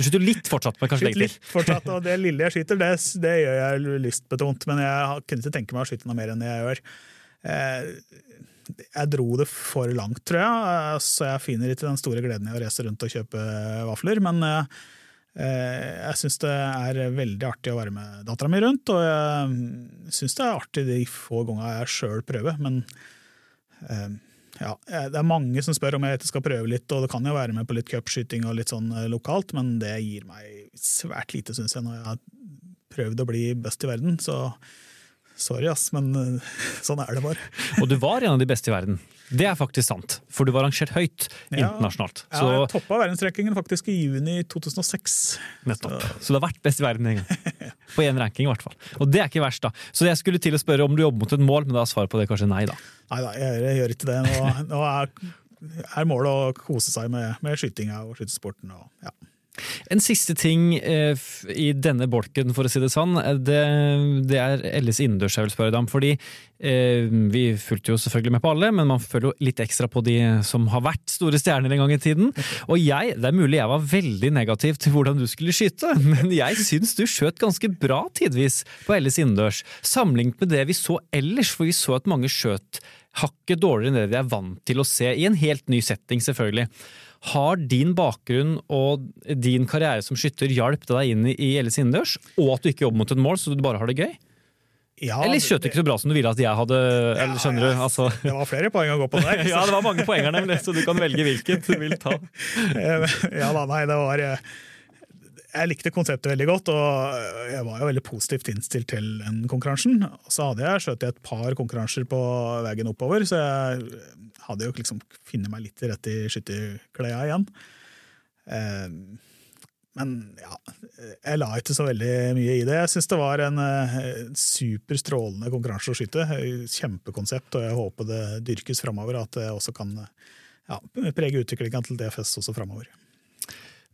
du 0.00 0.02
skyter 0.02 0.24
litt 0.24 0.50
fortsatt, 0.50 0.80
men 0.80 0.90
kanskje 0.90 1.10
legge 1.10 1.20
til? 1.20 1.26
Litt 1.28 1.50
fortsatt, 1.52 1.86
og 1.94 2.02
det 2.06 2.16
lille 2.18 2.48
jeg 2.48 2.56
skyter, 2.56 2.80
det, 2.80 2.90
det 3.22 3.34
gjør 3.44 3.58
jeg 3.60 4.00
lystbetont. 4.08 4.66
Men 4.70 4.82
jeg 4.82 5.26
kunne 5.30 5.44
ikke 5.44 5.56
tenke 5.60 5.76
meg 5.76 5.84
å 5.84 5.90
skyte 5.92 6.10
noe 6.10 6.18
mer 6.18 6.32
enn 6.34 6.46
jeg 6.46 6.64
gjør. 6.64 6.82
Eh, 7.54 7.90
jeg 8.70 9.10
dro 9.10 9.28
det 9.38 9.46
for 9.50 9.90
langt, 9.94 10.22
tror 10.26 10.42
jeg, 10.42 11.04
så 11.06 11.28
jeg 11.32 11.44
finner 11.44 11.72
ikke 11.74 11.88
den 11.88 12.00
store 12.00 12.22
gleden 12.24 12.50
i 12.50 12.54
å 12.54 12.62
reise 12.62 12.86
rundt 12.86 13.02
og 13.06 13.12
kjøpe 13.12 13.44
vafler. 13.90 14.22
Men 14.22 14.42
jeg 15.30 16.18
syns 16.18 16.40
det 16.42 16.50
er 16.50 17.12
veldig 17.14 17.46
artig 17.46 17.70
å 17.70 17.78
være 17.78 17.92
med 17.94 18.24
dattera 18.26 18.50
mi 18.50 18.58
rundt, 18.64 18.90
og 18.90 19.04
jeg 19.04 20.16
syns 20.16 20.34
det 20.36 20.42
er 20.42 20.56
artig 20.56 20.82
de 20.88 20.98
få 21.06 21.44
gangene 21.46 21.76
jeg 21.78 21.92
sjøl 21.94 22.24
prøver, 22.26 22.58
men 22.58 22.80
eh, 23.86 24.08
ja, 24.60 24.74
det 24.90 25.16
er 25.16 25.24
mange 25.24 25.62
som 25.64 25.76
spør 25.76 25.96
om 26.00 26.08
jeg 26.08 26.26
skal 26.26 26.44
prøve 26.44 26.68
litt, 26.68 26.90
og 26.92 27.06
det 27.06 27.12
kan 27.12 27.24
jo 27.24 27.36
være 27.36 27.54
med 27.56 27.68
på 27.68 27.78
litt 27.78 27.88
cupskyting 27.92 28.44
og 28.48 28.58
litt 28.58 28.74
sånn 28.74 28.90
eh, 28.92 29.06
lokalt, 29.12 29.54
men 29.56 29.78
det 29.80 29.94
gir 30.02 30.26
meg 30.28 30.74
svært 30.76 31.36
lite, 31.36 31.54
syns 31.56 31.78
jeg, 31.78 31.86
når 31.86 31.96
jeg 32.00 32.06
har 32.10 32.20
prøvd 32.90 33.22
å 33.22 33.28
bli 33.30 33.44
best 33.54 33.86
i 33.86 33.90
verden. 33.92 34.18
Så 34.20 34.36
sorry, 35.38 35.70
ass, 35.70 35.88
men 35.96 36.40
sånn 36.82 37.00
er 37.06 37.14
det 37.16 37.24
bare. 37.24 37.50
og 37.80 37.88
du 37.88 37.96
var 38.02 38.26
en 38.26 38.34
av 38.34 38.42
de 38.42 38.50
beste 38.50 38.72
i 38.72 38.74
verden? 38.74 38.98
Det 39.30 39.46
er 39.46 39.54
faktisk 39.54 39.86
sant, 39.86 40.16
for 40.32 40.48
du 40.48 40.52
var 40.54 40.64
rangert 40.66 40.90
høyt 40.90 41.28
ja, 41.52 41.68
internasjonalt. 41.68 42.24
Så, 42.26 42.42
ja, 42.42 42.56
jeg 42.64 42.70
toppa 42.72 42.98
verdensrankingen 43.04 43.54
faktisk 43.54 43.90
i 43.92 43.94
juni 43.94 44.40
2006. 44.50 45.16
Nettopp. 45.70 46.00
Så, 46.02 46.16
så 46.18 46.34
du 46.34 46.38
har 46.40 46.46
vært 46.48 46.58
best 46.66 46.82
i 46.82 46.86
verden 46.86 47.10
en 47.12 47.20
gang. 47.20 47.52
På 47.94 48.02
én 48.02 48.18
ranking, 48.18 48.48
i 48.48 48.50
hvert 48.50 48.64
fall. 48.66 48.74
Og 48.98 49.10
det 49.10 49.22
er 49.22 49.30
ikke 49.30 49.44
verst, 49.44 49.62
da. 49.62 49.70
Så 49.94 50.08
jeg 50.08 50.18
skulle 50.18 50.42
til 50.42 50.58
å 50.58 50.62
spørre 50.62 50.86
om 50.86 50.96
du 50.98 51.04
jobber 51.04 51.22
mot 51.22 51.36
et 51.36 51.44
mål, 51.46 51.68
men 51.68 51.78
da 51.78 51.84
er 51.84 51.92
svaret 51.92 52.10
på 52.10 52.18
det 52.18 52.26
kanskje 52.30 52.50
nei, 52.50 52.64
da. 52.70 52.74
Nei 53.12 53.20
da, 53.22 53.32
jeg, 53.38 53.62
jeg 53.66 53.80
gjør 53.80 53.94
ikke 53.96 54.10
det. 54.10 54.18
Nå, 54.26 54.52
nå 54.72 54.82
er, 54.88 55.14
er, 55.84 56.10
målet 56.10 56.30
å 56.30 56.54
kose 56.58 56.94
seg 56.94 57.10
med, 57.14 57.38
med 57.46 57.62
skytinga 57.62 58.02
og 58.08 58.18
skytesporten. 58.18 58.74
Og, 58.74 58.88
ja. 59.06 59.14
En 59.90 60.00
siste 60.02 60.34
ting 60.38 60.76
eh, 60.78 61.18
i 61.52 61.70
denne 61.74 62.06
bolken, 62.10 62.52
for 62.56 62.66
å 62.66 62.70
si 62.70 62.80
det 62.82 62.90
sånn. 62.92 63.18
Det, 63.44 63.58
det 64.30 64.38
er 64.40 64.62
Elles 64.70 65.00
innendørs 65.02 65.36
jeg 65.36 65.48
vil 65.48 65.52
spørre 65.54 65.74
deg 65.74 65.80
om. 65.82 65.88
Fordi 65.90 66.12
eh, 66.14 67.10
vi 67.32 67.44
fulgte 67.60 67.92
jo 67.92 67.98
selvfølgelig 68.00 68.36
med 68.36 68.44
på 68.44 68.52
alle, 68.54 68.70
men 68.76 68.88
man 68.92 69.02
følger 69.02 69.30
jo 69.30 69.48
litt 69.48 69.62
ekstra 69.62 69.90
på 69.90 70.04
de 70.06 70.16
som 70.46 70.68
har 70.72 70.84
vært 70.86 71.04
store 71.12 71.40
stjerner 71.40 71.74
en 71.74 71.84
gang 71.84 71.96
i 71.96 72.00
tiden. 72.02 72.30
Og 72.70 72.78
jeg, 72.80 73.16
det 73.18 73.30
er 73.30 73.36
mulig 73.36 73.60
jeg 73.60 73.72
var 73.74 73.90
veldig 73.96 74.32
negativ 74.38 74.80
til 74.80 74.94
hvordan 74.94 75.20
du 75.20 75.26
skulle 75.30 75.56
skyte, 75.56 75.92
men 76.12 76.32
jeg 76.34 76.62
syns 76.62 76.94
du 76.98 77.04
skjøt 77.10 77.42
ganske 77.42 77.72
bra 77.82 78.04
tidvis 78.16 78.62
på 78.86 78.96
Elles 78.96 79.20
innendørs. 79.20 79.64
Sammenlignet 79.82 80.40
med 80.40 80.54
det 80.54 80.64
vi 80.70 80.78
så 80.78 81.00
ellers, 81.16 81.52
for 81.52 81.68
vi 81.68 81.76
så 81.76 81.98
at 81.98 82.10
mange 82.10 82.30
skjøt 82.32 82.80
hakket 83.20 83.58
dårligere 83.58 83.90
enn 83.90 83.98
det 83.98 84.10
vi 84.12 84.18
er 84.20 84.28
vant 84.30 84.58
til 84.68 84.80
å 84.80 84.86
se, 84.86 85.10
i 85.10 85.26
en 85.26 85.38
helt 85.38 85.66
ny 85.72 85.80
setting, 85.82 86.22
selvfølgelig. 86.22 86.68
Har 87.28 87.60
din 87.68 87.92
bakgrunn 87.96 88.56
og 88.72 89.04
din 89.28 89.66
karriere 89.68 90.00
som 90.04 90.16
skytter 90.16 90.48
hjulpet 90.48 90.88
deg 90.88 91.12
inn 91.12 91.26
i 91.34 91.52
Elles 91.60 91.76
innendørs, 91.76 92.16
og 92.40 92.54
at 92.54 92.64
du 92.64 92.70
ikke 92.72 92.86
jobber 92.86 93.02
mot 93.02 93.12
et 93.12 93.20
mål, 93.20 93.36
så 93.36 93.52
du 93.52 93.64
bare 93.64 93.80
har 93.82 93.90
det 93.90 93.98
gøy? 94.00 94.14
Ja, 95.00 95.22
Eller 95.24 95.40
skjøt 95.40 95.64
ikke 95.64 95.80
så 95.80 95.84
bra 95.84 95.96
som 96.00 96.12
du 96.12 96.14
ville 96.16 96.28
at 96.28 96.40
jeg 96.40 96.52
hadde? 96.52 96.78
eller 97.16 97.38
skjønner 97.40 97.64
du? 97.64 97.84
Altså. 97.86 98.10
Det 98.20 98.34
var 98.36 98.48
flere 98.48 98.72
poeng 98.72 98.90
å 98.92 98.98
gå 99.00 99.06
på 99.12 99.22
der. 99.24 99.44
ja, 99.52 99.62
det 99.64 99.72
var 99.72 99.84
mange 99.84 100.04
poenger, 100.08 100.32
nemlig, 100.34 100.58
så 100.64 100.74
du 100.76 100.82
kan 100.84 101.00
velge 101.00 101.24
hvilket 101.24 101.64
du 101.68 101.76
vil 101.80 101.96
ta. 102.00 102.12
ja 103.40 103.52
da, 103.56 103.64
nei, 103.70 103.86
det 103.88 103.96
var 103.96 104.24
eh, 104.26 104.42
jeg 105.50 105.70
likte 105.72 105.92
konseptet 105.94 106.30
veldig 106.30 106.46
godt, 106.50 106.68
og 106.72 107.48
jeg 107.50 107.64
var 107.66 107.80
jo 107.80 107.88
veldig 107.88 108.04
positivt 108.06 108.50
innstilt 108.52 108.90
til 108.92 109.06
den 109.22 109.42
konkurransen. 109.50 110.04
Så 110.30 110.50
hadde 110.50 110.66
jeg 110.66 110.84
skjøt 110.84 111.06
i 111.06 111.10
et 111.10 111.22
par 111.26 111.56
konkurranser 111.58 112.06
på 112.10 112.20
veien 112.66 112.92
oppover, 112.92 113.24
så 113.26 113.40
jeg 113.40 114.04
hadde 114.50 114.68
jo 114.68 114.76
liksom 114.76 115.00
funnet 115.30 115.52
meg 115.52 115.66
litt 115.66 115.82
rett 115.88 116.10
i 116.10 116.16
skytterklærne 116.30 117.26
igjen. 117.28 117.48
Eh, 118.50 118.88
men 119.98 120.12
ja, 120.38 120.54
jeg 121.26 121.40
la 121.40 121.48
ikke 121.58 121.74
så 121.74 121.84
veldig 121.88 122.12
mye 122.38 122.58
i 122.60 122.66
det. 122.66 122.76
Jeg 122.78 122.92
syns 122.92 123.10
det 123.10 123.18
var 123.18 123.42
en 123.42 123.58
eh, 123.64 123.96
superstrålende 124.38 125.50
konkurranse 125.52 125.92
å 125.92 125.98
skyte. 125.98 126.28
Kjempekonsept, 126.70 127.58
og 127.58 127.66
jeg 127.66 127.78
håper 127.80 128.10
det 128.10 128.22
dyrkes 128.46 128.84
framover, 128.84 129.18
at 129.24 129.34
det 129.40 129.50
også 129.50 129.74
kan 129.76 129.96
ja, 129.98 130.78
prege 131.16 131.42
utviklinga 131.42 131.82
til 131.86 131.98
DFS 131.98 132.38
også 132.42 132.54
framover. 132.56 132.86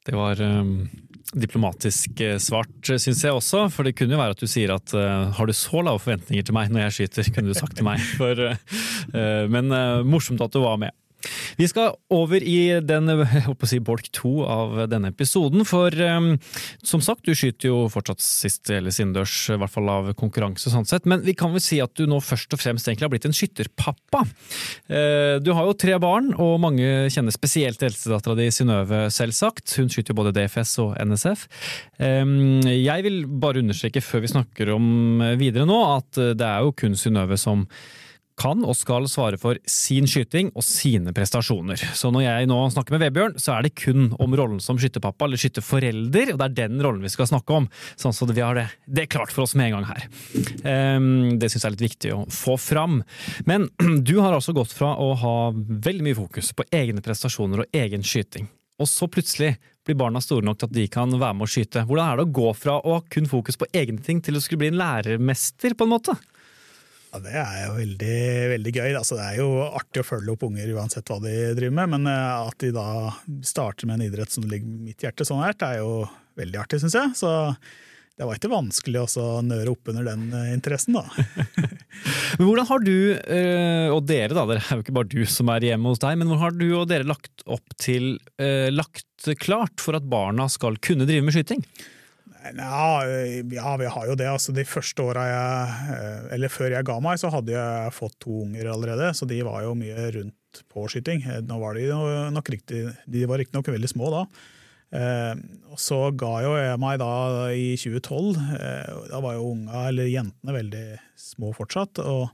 Det 0.06 0.14
var 0.14 0.40
um, 0.42 0.86
diplomatisk 1.34 2.20
eh, 2.22 2.36
svart, 2.42 2.76
syns 2.86 3.24
jeg 3.24 3.34
også. 3.34 3.66
For 3.74 3.86
det 3.86 3.96
kunne 3.98 4.14
jo 4.14 4.20
være 4.20 4.36
at 4.36 4.42
du 4.42 4.46
sier 4.50 4.74
at 4.76 4.94
uh, 4.94 5.32
har 5.34 5.48
du 5.48 5.54
så 5.56 5.82
lave 5.82 6.02
forventninger 6.02 6.46
til 6.46 6.56
meg 6.56 6.70
når 6.70 6.86
jeg 6.86 6.96
skyter, 6.98 7.32
kunne 7.34 7.50
du 7.50 7.58
sagt 7.58 7.76
til 7.78 7.88
meg. 7.88 8.02
For, 8.18 8.46
uh, 8.46 9.44
men 9.50 9.74
uh, 9.74 10.06
morsomt 10.06 10.44
at 10.44 10.54
du 10.54 10.62
var 10.62 10.78
med. 10.80 10.94
Vi 11.56 11.66
skal 11.68 11.94
over 12.12 12.42
i 12.42 12.80
den, 12.84 13.10
si, 13.66 13.78
bolk 13.82 14.08
to 14.14 14.42
av 14.46 14.76
denne 14.90 15.10
episoden, 15.12 15.64
for 15.68 15.94
um, 16.04 16.34
som 16.84 17.02
sagt, 17.04 17.24
du 17.26 17.34
skyter 17.36 17.70
jo 17.70 17.78
fortsatt 17.92 18.22
sist 18.22 18.70
eller 18.72 18.92
innendørs, 18.92 19.34
i 19.54 19.58
hvert 19.60 19.72
fall 19.72 19.90
av 19.92 20.12
konkurranse 20.18 20.72
sånn 20.72 20.86
sett, 20.88 21.08
men 21.08 21.24
vi 21.26 21.36
kan 21.38 21.54
vel 21.54 21.64
si 21.64 21.80
at 21.82 21.94
du 21.98 22.06
nå 22.08 22.20
først 22.24 22.52
og 22.54 22.62
fremst 22.62 22.88
egentlig 22.88 23.08
har 23.08 23.14
blitt 23.14 23.28
en 23.28 23.36
skytterpappa. 23.36 24.24
Uh, 24.90 25.36
du 25.42 25.52
har 25.56 25.68
jo 25.68 25.76
tre 25.78 25.98
barn, 26.02 26.32
og 26.36 26.58
mange 26.62 27.08
kjenner 27.12 27.34
spesielt 27.34 27.82
eldstedattera 27.86 28.38
di 28.38 28.50
Synnøve, 28.54 29.06
selvsagt. 29.14 29.78
Hun 29.80 29.92
skyter 29.92 30.14
jo 30.14 30.20
både 30.20 30.34
DFS 30.36 30.76
og 30.84 30.96
NSF. 31.02 31.46
Um, 31.98 32.60
jeg 32.70 33.06
vil 33.06 33.22
bare 33.40 33.64
understreke 33.64 34.04
før 34.04 34.26
vi 34.26 34.34
snakker 34.34 34.74
om 34.76 35.22
videre 35.40 35.66
nå, 35.68 35.78
at 35.96 36.20
det 36.36 36.46
er 36.46 36.66
jo 36.66 36.74
kun 36.76 36.98
Synnøve 36.98 37.38
som 37.40 37.64
kan 38.36 38.64
og 38.66 38.76
skal 38.76 39.06
svare 39.10 39.38
for 39.40 39.58
sin 39.70 40.06
skyting 40.10 40.50
og 40.54 40.64
sine 40.64 41.12
prestasjoner. 41.16 41.80
Så 41.96 42.10
når 42.12 42.26
jeg 42.26 42.48
nå 42.50 42.58
snakker 42.72 42.96
med 42.96 43.06
Vebjørn, 43.06 43.36
så 43.40 43.54
er 43.56 43.66
det 43.66 43.76
kun 43.78 44.10
om 44.22 44.36
rollen 44.36 44.60
som 44.62 44.78
skytterpappa 44.80 45.26
eller 45.26 45.40
skytterforelder, 45.40 46.34
og 46.34 46.40
det 46.40 46.48
er 46.48 46.56
den 46.66 46.82
rollen 46.84 47.04
vi 47.04 47.12
skal 47.12 47.30
snakke 47.30 47.56
om. 47.56 47.68
Sånn 47.96 48.16
så 48.16 48.28
vi 48.28 48.44
har 48.44 48.58
det, 48.58 48.66
det 48.84 49.06
er 49.06 49.12
klart 49.16 49.32
for 49.32 49.46
oss 49.46 49.56
med 49.56 49.70
en 49.70 49.78
gang 49.78 49.88
her. 49.92 50.08
Um, 50.66 51.08
det 51.40 51.50
syns 51.50 51.62
jeg 51.62 51.70
er 51.70 51.76
litt 51.78 51.86
viktig 51.86 52.12
å 52.16 52.20
få 52.32 52.58
fram. 52.60 53.00
Men 53.48 53.70
du 54.08 54.18
har 54.20 54.36
altså 54.36 54.54
gått 54.56 54.74
fra 54.76 54.92
å 55.00 55.14
ha 55.22 55.38
veldig 55.56 56.04
mye 56.04 56.18
fokus 56.18 56.52
på 56.56 56.68
egne 56.74 57.04
prestasjoner 57.04 57.64
og 57.64 57.80
egen 57.84 58.04
skyting, 58.06 58.50
og 58.76 58.90
så 58.90 59.08
plutselig 59.08 59.54
blir 59.86 59.96
barna 59.96 60.20
store 60.20 60.44
nok 60.44 60.58
til 60.60 60.68
at 60.68 60.74
de 60.76 60.86
kan 60.90 61.12
være 61.14 61.36
med 61.38 61.46
å 61.46 61.50
skyte. 61.50 61.84
Hvordan 61.86 62.08
er 62.10 62.18
det 62.18 62.26
å 62.26 62.36
gå 62.40 62.50
fra 62.58 62.80
å 62.80 62.96
ha 62.98 63.02
kun 63.12 63.28
fokus 63.30 63.58
på 63.60 63.68
egne 63.70 64.02
ting 64.02 64.20
til 64.24 64.36
å 64.36 64.42
skulle 64.42 64.64
bli 64.64 64.72
en 64.72 64.80
lærermester, 64.80 65.76
på 65.78 65.86
en 65.86 65.94
måte? 65.94 66.16
Ja, 67.12 67.20
Det 67.22 67.32
er 67.38 67.62
jo 67.66 67.72
veldig, 67.78 68.18
veldig 68.52 68.74
gøy. 68.74 68.90
Altså, 68.98 69.16
det 69.18 69.24
er 69.30 69.40
jo 69.40 69.48
artig 69.66 70.02
å 70.02 70.06
følge 70.06 70.34
opp 70.34 70.44
unger 70.48 70.74
uansett 70.76 71.08
hva 71.10 71.18
de 71.22 71.34
driver 71.56 71.78
med, 71.78 71.94
men 71.96 72.12
eh, 72.12 72.50
at 72.50 72.60
de 72.62 72.72
da 72.74 72.86
starter 73.46 73.88
med 73.88 74.00
en 74.00 74.06
idrett 74.08 74.32
som 74.34 74.46
ligger 74.46 74.86
mitt 74.90 75.02
hjerte 75.04 75.26
sånn 75.26 75.44
her, 75.44 75.56
det 75.56 75.72
er 75.76 75.82
jo 75.82 76.06
veldig 76.36 76.62
artig, 76.62 76.82
syns 76.82 76.98
jeg. 76.98 77.14
Så 77.18 77.32
det 78.16 78.24
var 78.24 78.38
ikke 78.38 78.52
vanskelig 78.52 79.02
å 79.20 79.26
nøre 79.44 79.74
opp 79.74 79.92
under 79.92 80.06
den 80.10 80.28
eh, 80.34 80.52
interessen, 80.56 80.98
da. 80.98 81.06
men 82.36 82.44
hvordan 82.44 82.70
har 82.72 82.84
du, 82.84 82.96
eh, 83.16 83.88
og 83.92 84.06
dere 84.08 84.36
da, 84.36 84.46
det 84.50 84.60
er 84.60 84.70
jo 84.74 84.84
ikke 84.84 84.96
bare 84.98 85.12
du 85.12 85.20
som 85.30 85.52
er 85.54 85.70
hjemme 85.70 85.92
hos 85.92 86.02
deg, 86.02 86.18
men 86.20 86.32
hvordan 86.32 86.44
har 86.46 86.56
du 86.58 86.68
og 86.82 86.88
dere 86.90 87.08
lagt 87.08 87.46
opp 87.46 87.76
til, 87.80 88.16
lagt 88.72 89.04
klart 89.40 89.80
for 89.82 89.96
at 89.96 90.04
barna 90.08 90.48
skal 90.52 90.76
kunne 90.84 91.08
drive 91.08 91.24
med 91.24 91.36
skyting? 91.36 91.62
Ja, 92.54 93.04
ja, 93.04 93.76
vi 93.80 93.86
har 93.90 94.08
jo 94.08 94.16
det. 94.18 94.28
Altså, 94.30 94.54
de 94.54 94.64
første 94.68 95.04
åra 95.04 95.26
jeg 95.28 95.94
eh, 95.96 96.26
Eller 96.36 96.52
før 96.52 96.74
jeg 96.74 96.86
ga 96.86 96.98
meg, 97.02 97.20
så 97.20 97.30
hadde 97.34 97.54
jeg 97.54 97.94
fått 97.96 98.18
to 98.22 98.42
unger 98.44 98.70
allerede, 98.72 99.12
så 99.16 99.28
de 99.28 99.40
var 99.46 99.64
jo 99.64 99.76
mye 99.78 100.10
rundt 100.18 100.62
på 100.72 100.86
skyting. 100.90 101.24
Eh, 101.26 101.40
nå 101.46 101.58
var 101.62 101.78
de 101.78 101.88
nok 102.34 102.52
riktig 102.54 102.84
De 103.06 103.24
var 103.28 103.42
riktignok 103.42 103.72
veldig 103.74 103.90
små 103.92 104.12
da. 104.14 104.26
Eh, 104.96 105.32
så 105.80 106.02
ga 106.16 106.34
jo 106.44 106.52
jeg 106.58 106.82
meg 106.82 107.00
da 107.02 107.14
i 107.54 107.72
2012. 107.80 108.36
Eh, 108.60 108.92
da 109.10 109.22
var 109.24 109.38
jo 109.38 109.50
unga, 109.54 109.88
eller 109.90 110.12
jentene, 110.12 110.58
veldig 110.60 110.86
små 111.20 111.52
fortsatt. 111.56 112.02
Og, 112.04 112.30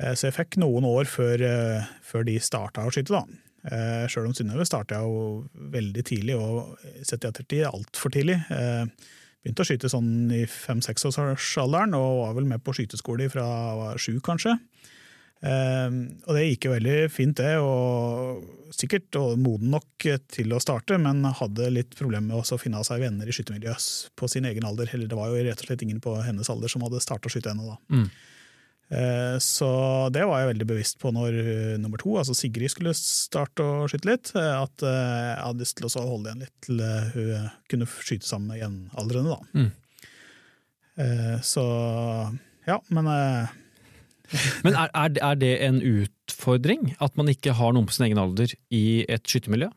så 0.00 0.30
jeg 0.30 0.36
fikk 0.36 0.56
noen 0.62 0.86
år 0.88 1.08
før, 1.10 1.42
før 2.06 2.22
de 2.24 2.38
starta 2.40 2.86
å 2.88 2.92
skyte, 2.94 3.12
da. 3.12 3.46
Eh, 3.68 4.06
Sjøl 4.08 4.30
om 4.30 4.34
Synnøve 4.36 4.64
starta 4.64 4.96
jeg 4.96 5.08
jo 5.08 5.64
veldig 5.74 6.04
tidlig, 6.08 6.36
og 6.40 6.78
sett 7.04 7.26
i 7.26 7.28
ettertid 7.28 7.66
altfor 7.68 8.14
tidlig. 8.14 8.38
Begynte 9.40 9.64
å 9.64 9.68
skyte 9.68 9.90
sånn 9.92 10.30
i 10.36 10.44
fem-seksårsalderen, 10.48 11.96
og 11.96 12.22
var 12.24 12.38
vel 12.38 12.48
med 12.50 12.64
på 12.64 12.74
skyteskole 12.76 13.30
fra 13.32 13.46
sju, 14.00 14.18
kanskje. 14.24 14.56
Eh, 15.40 15.88
og 16.26 16.36
det 16.36 16.46
gikk 16.46 16.66
jo 16.68 16.74
veldig 16.74 16.96
fint, 17.12 17.38
det, 17.40 17.54
og 17.64 18.74
sikkert 18.76 19.16
og 19.18 19.38
moden 19.40 19.72
nok 19.74 20.08
til 20.30 20.52
å 20.52 20.60
starte, 20.62 20.98
men 21.00 21.24
hadde 21.24 21.70
litt 21.72 21.96
problemer 21.98 22.28
med 22.34 22.42
å 22.44 22.60
finne 22.60 22.82
seg 22.86 23.02
venner 23.02 23.28
i 23.28 23.34
skyttermiljøet 23.34 24.16
på 24.16 24.28
sin 24.30 24.48
egen 24.48 24.66
alder. 24.68 24.92
Eller 24.92 25.10
det 25.10 25.18
var 25.18 25.32
jo 25.32 25.40
rett 25.46 25.64
og 25.64 25.70
slett 25.70 25.86
ingen 25.86 26.02
på 26.04 26.18
hennes 26.26 26.52
alder 26.52 26.72
som 26.72 26.84
hadde 26.86 27.02
starta 27.02 27.30
å 27.30 27.32
skyte 27.32 27.54
ennå, 27.54 27.72
da. 27.72 27.80
Mm. 27.96 28.10
Eh, 28.90 29.38
så 29.38 29.70
det 30.10 30.24
var 30.26 30.42
jeg 30.42 30.50
veldig 30.50 30.66
bevisst 30.66 30.98
på 30.98 31.12
når 31.14 31.36
uh, 31.38 31.74
nummer 31.78 32.00
to, 32.00 32.16
altså 32.18 32.34
Sigrid, 32.34 32.72
skulle 32.72 32.94
starte 32.98 33.62
å 33.62 33.86
skyte 33.90 34.10
litt. 34.10 34.32
Eh, 34.34 34.54
at 34.56 34.82
jeg 34.82 35.36
hadde 35.38 35.62
lyst 35.62 35.78
til 35.78 35.86
å 35.86 36.06
holde 36.08 36.32
igjen 36.32 36.42
litt 36.42 36.56
til 36.66 36.82
hun 37.14 37.50
kunne 37.70 37.90
skyte 38.00 38.26
sammen 38.26 38.50
med 38.50 38.62
jevnaldrende, 38.64 39.36
da. 39.36 39.40
Mm. 39.60 39.70
Så 41.46 41.62
ja, 42.66 42.74
men 42.92 43.06
Men 44.66 44.76
er, 44.76 44.90
er, 45.16 45.36
det 45.38 45.52
en 45.64 45.78
utfordring? 45.80 46.90
At 47.00 47.16
man 47.16 47.30
ikke 47.32 47.54
har 47.56 47.72
noen 47.72 47.86
på 47.88 47.94
sin 47.96 48.04
egen 48.10 48.20
alder 48.20 48.52
i 48.74 49.06
et 49.08 49.24
skyttermiljø? 49.24 49.70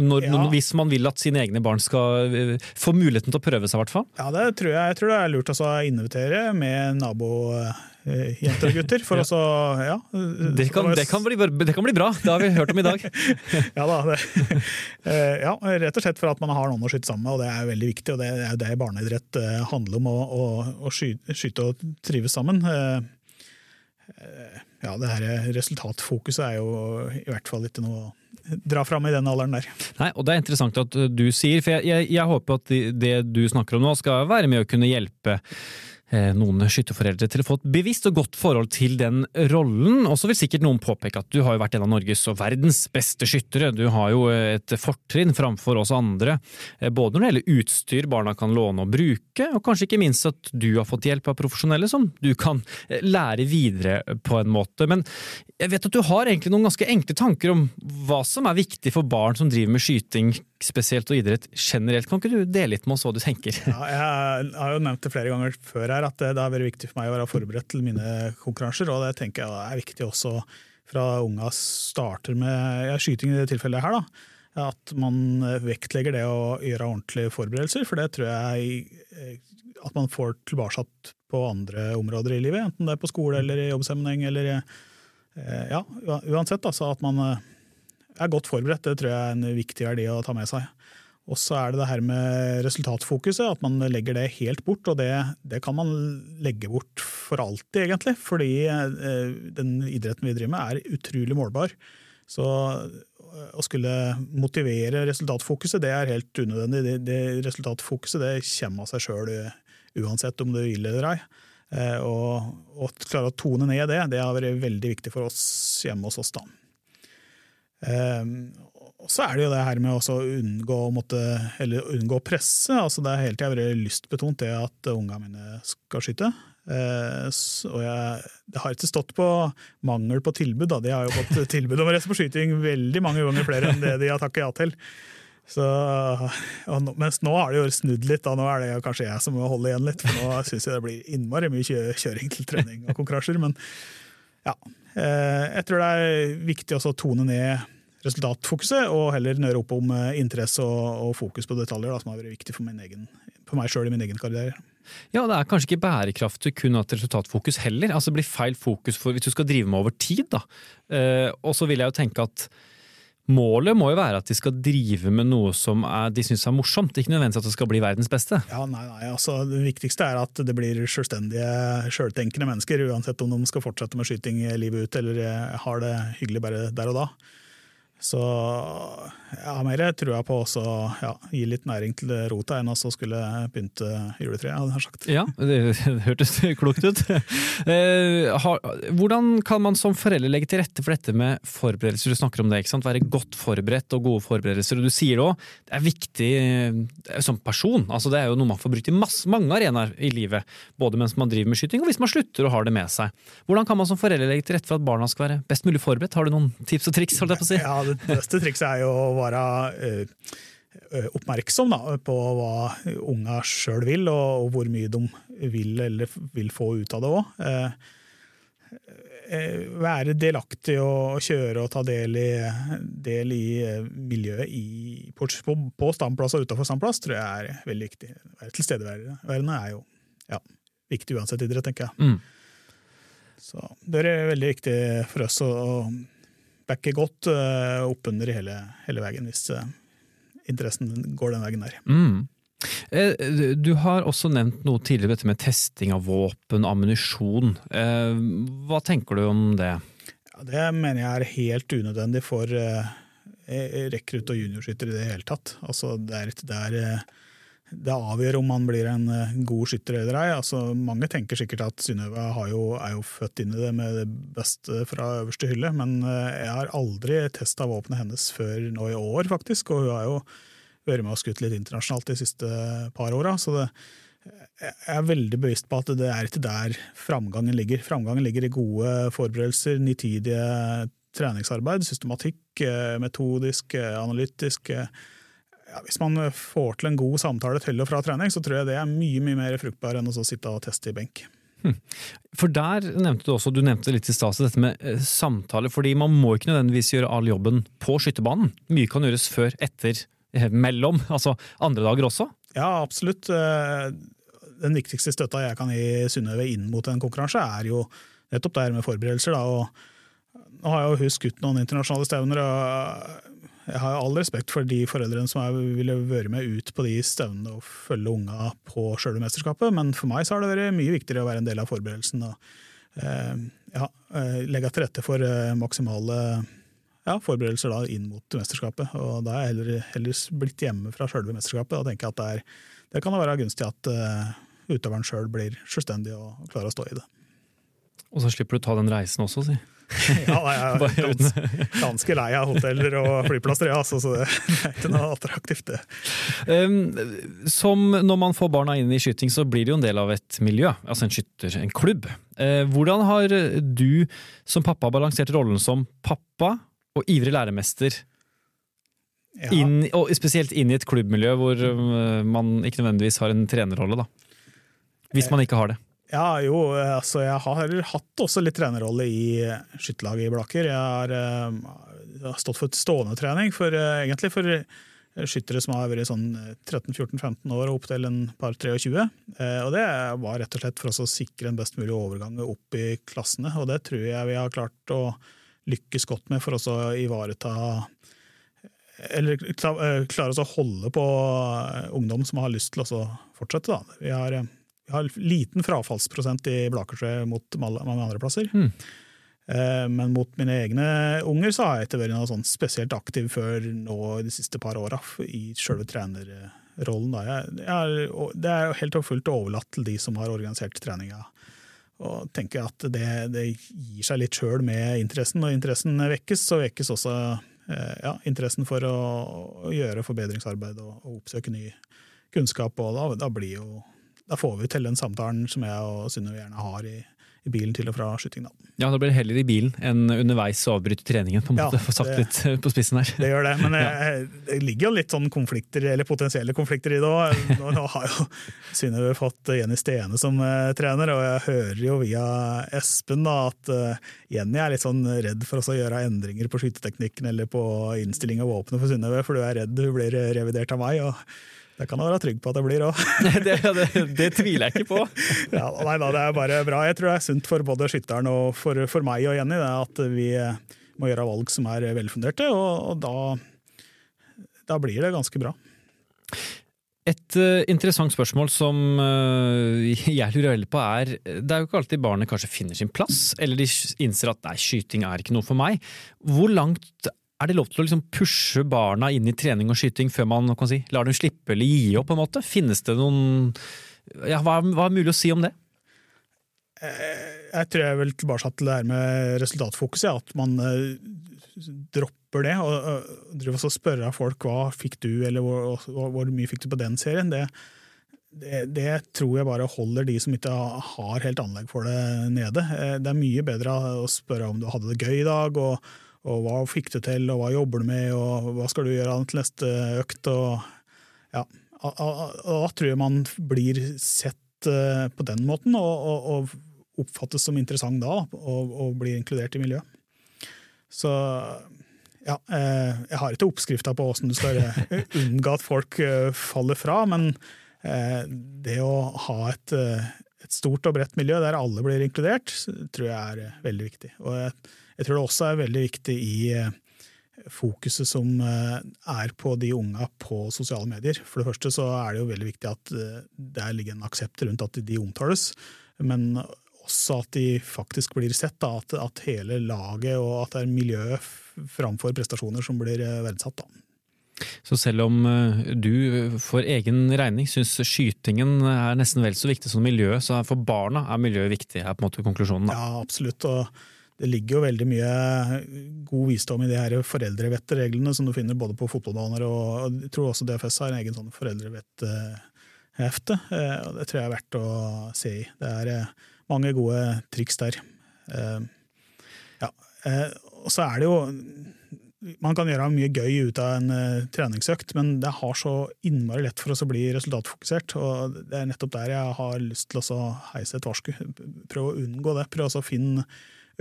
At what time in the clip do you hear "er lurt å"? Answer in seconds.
5.22-5.72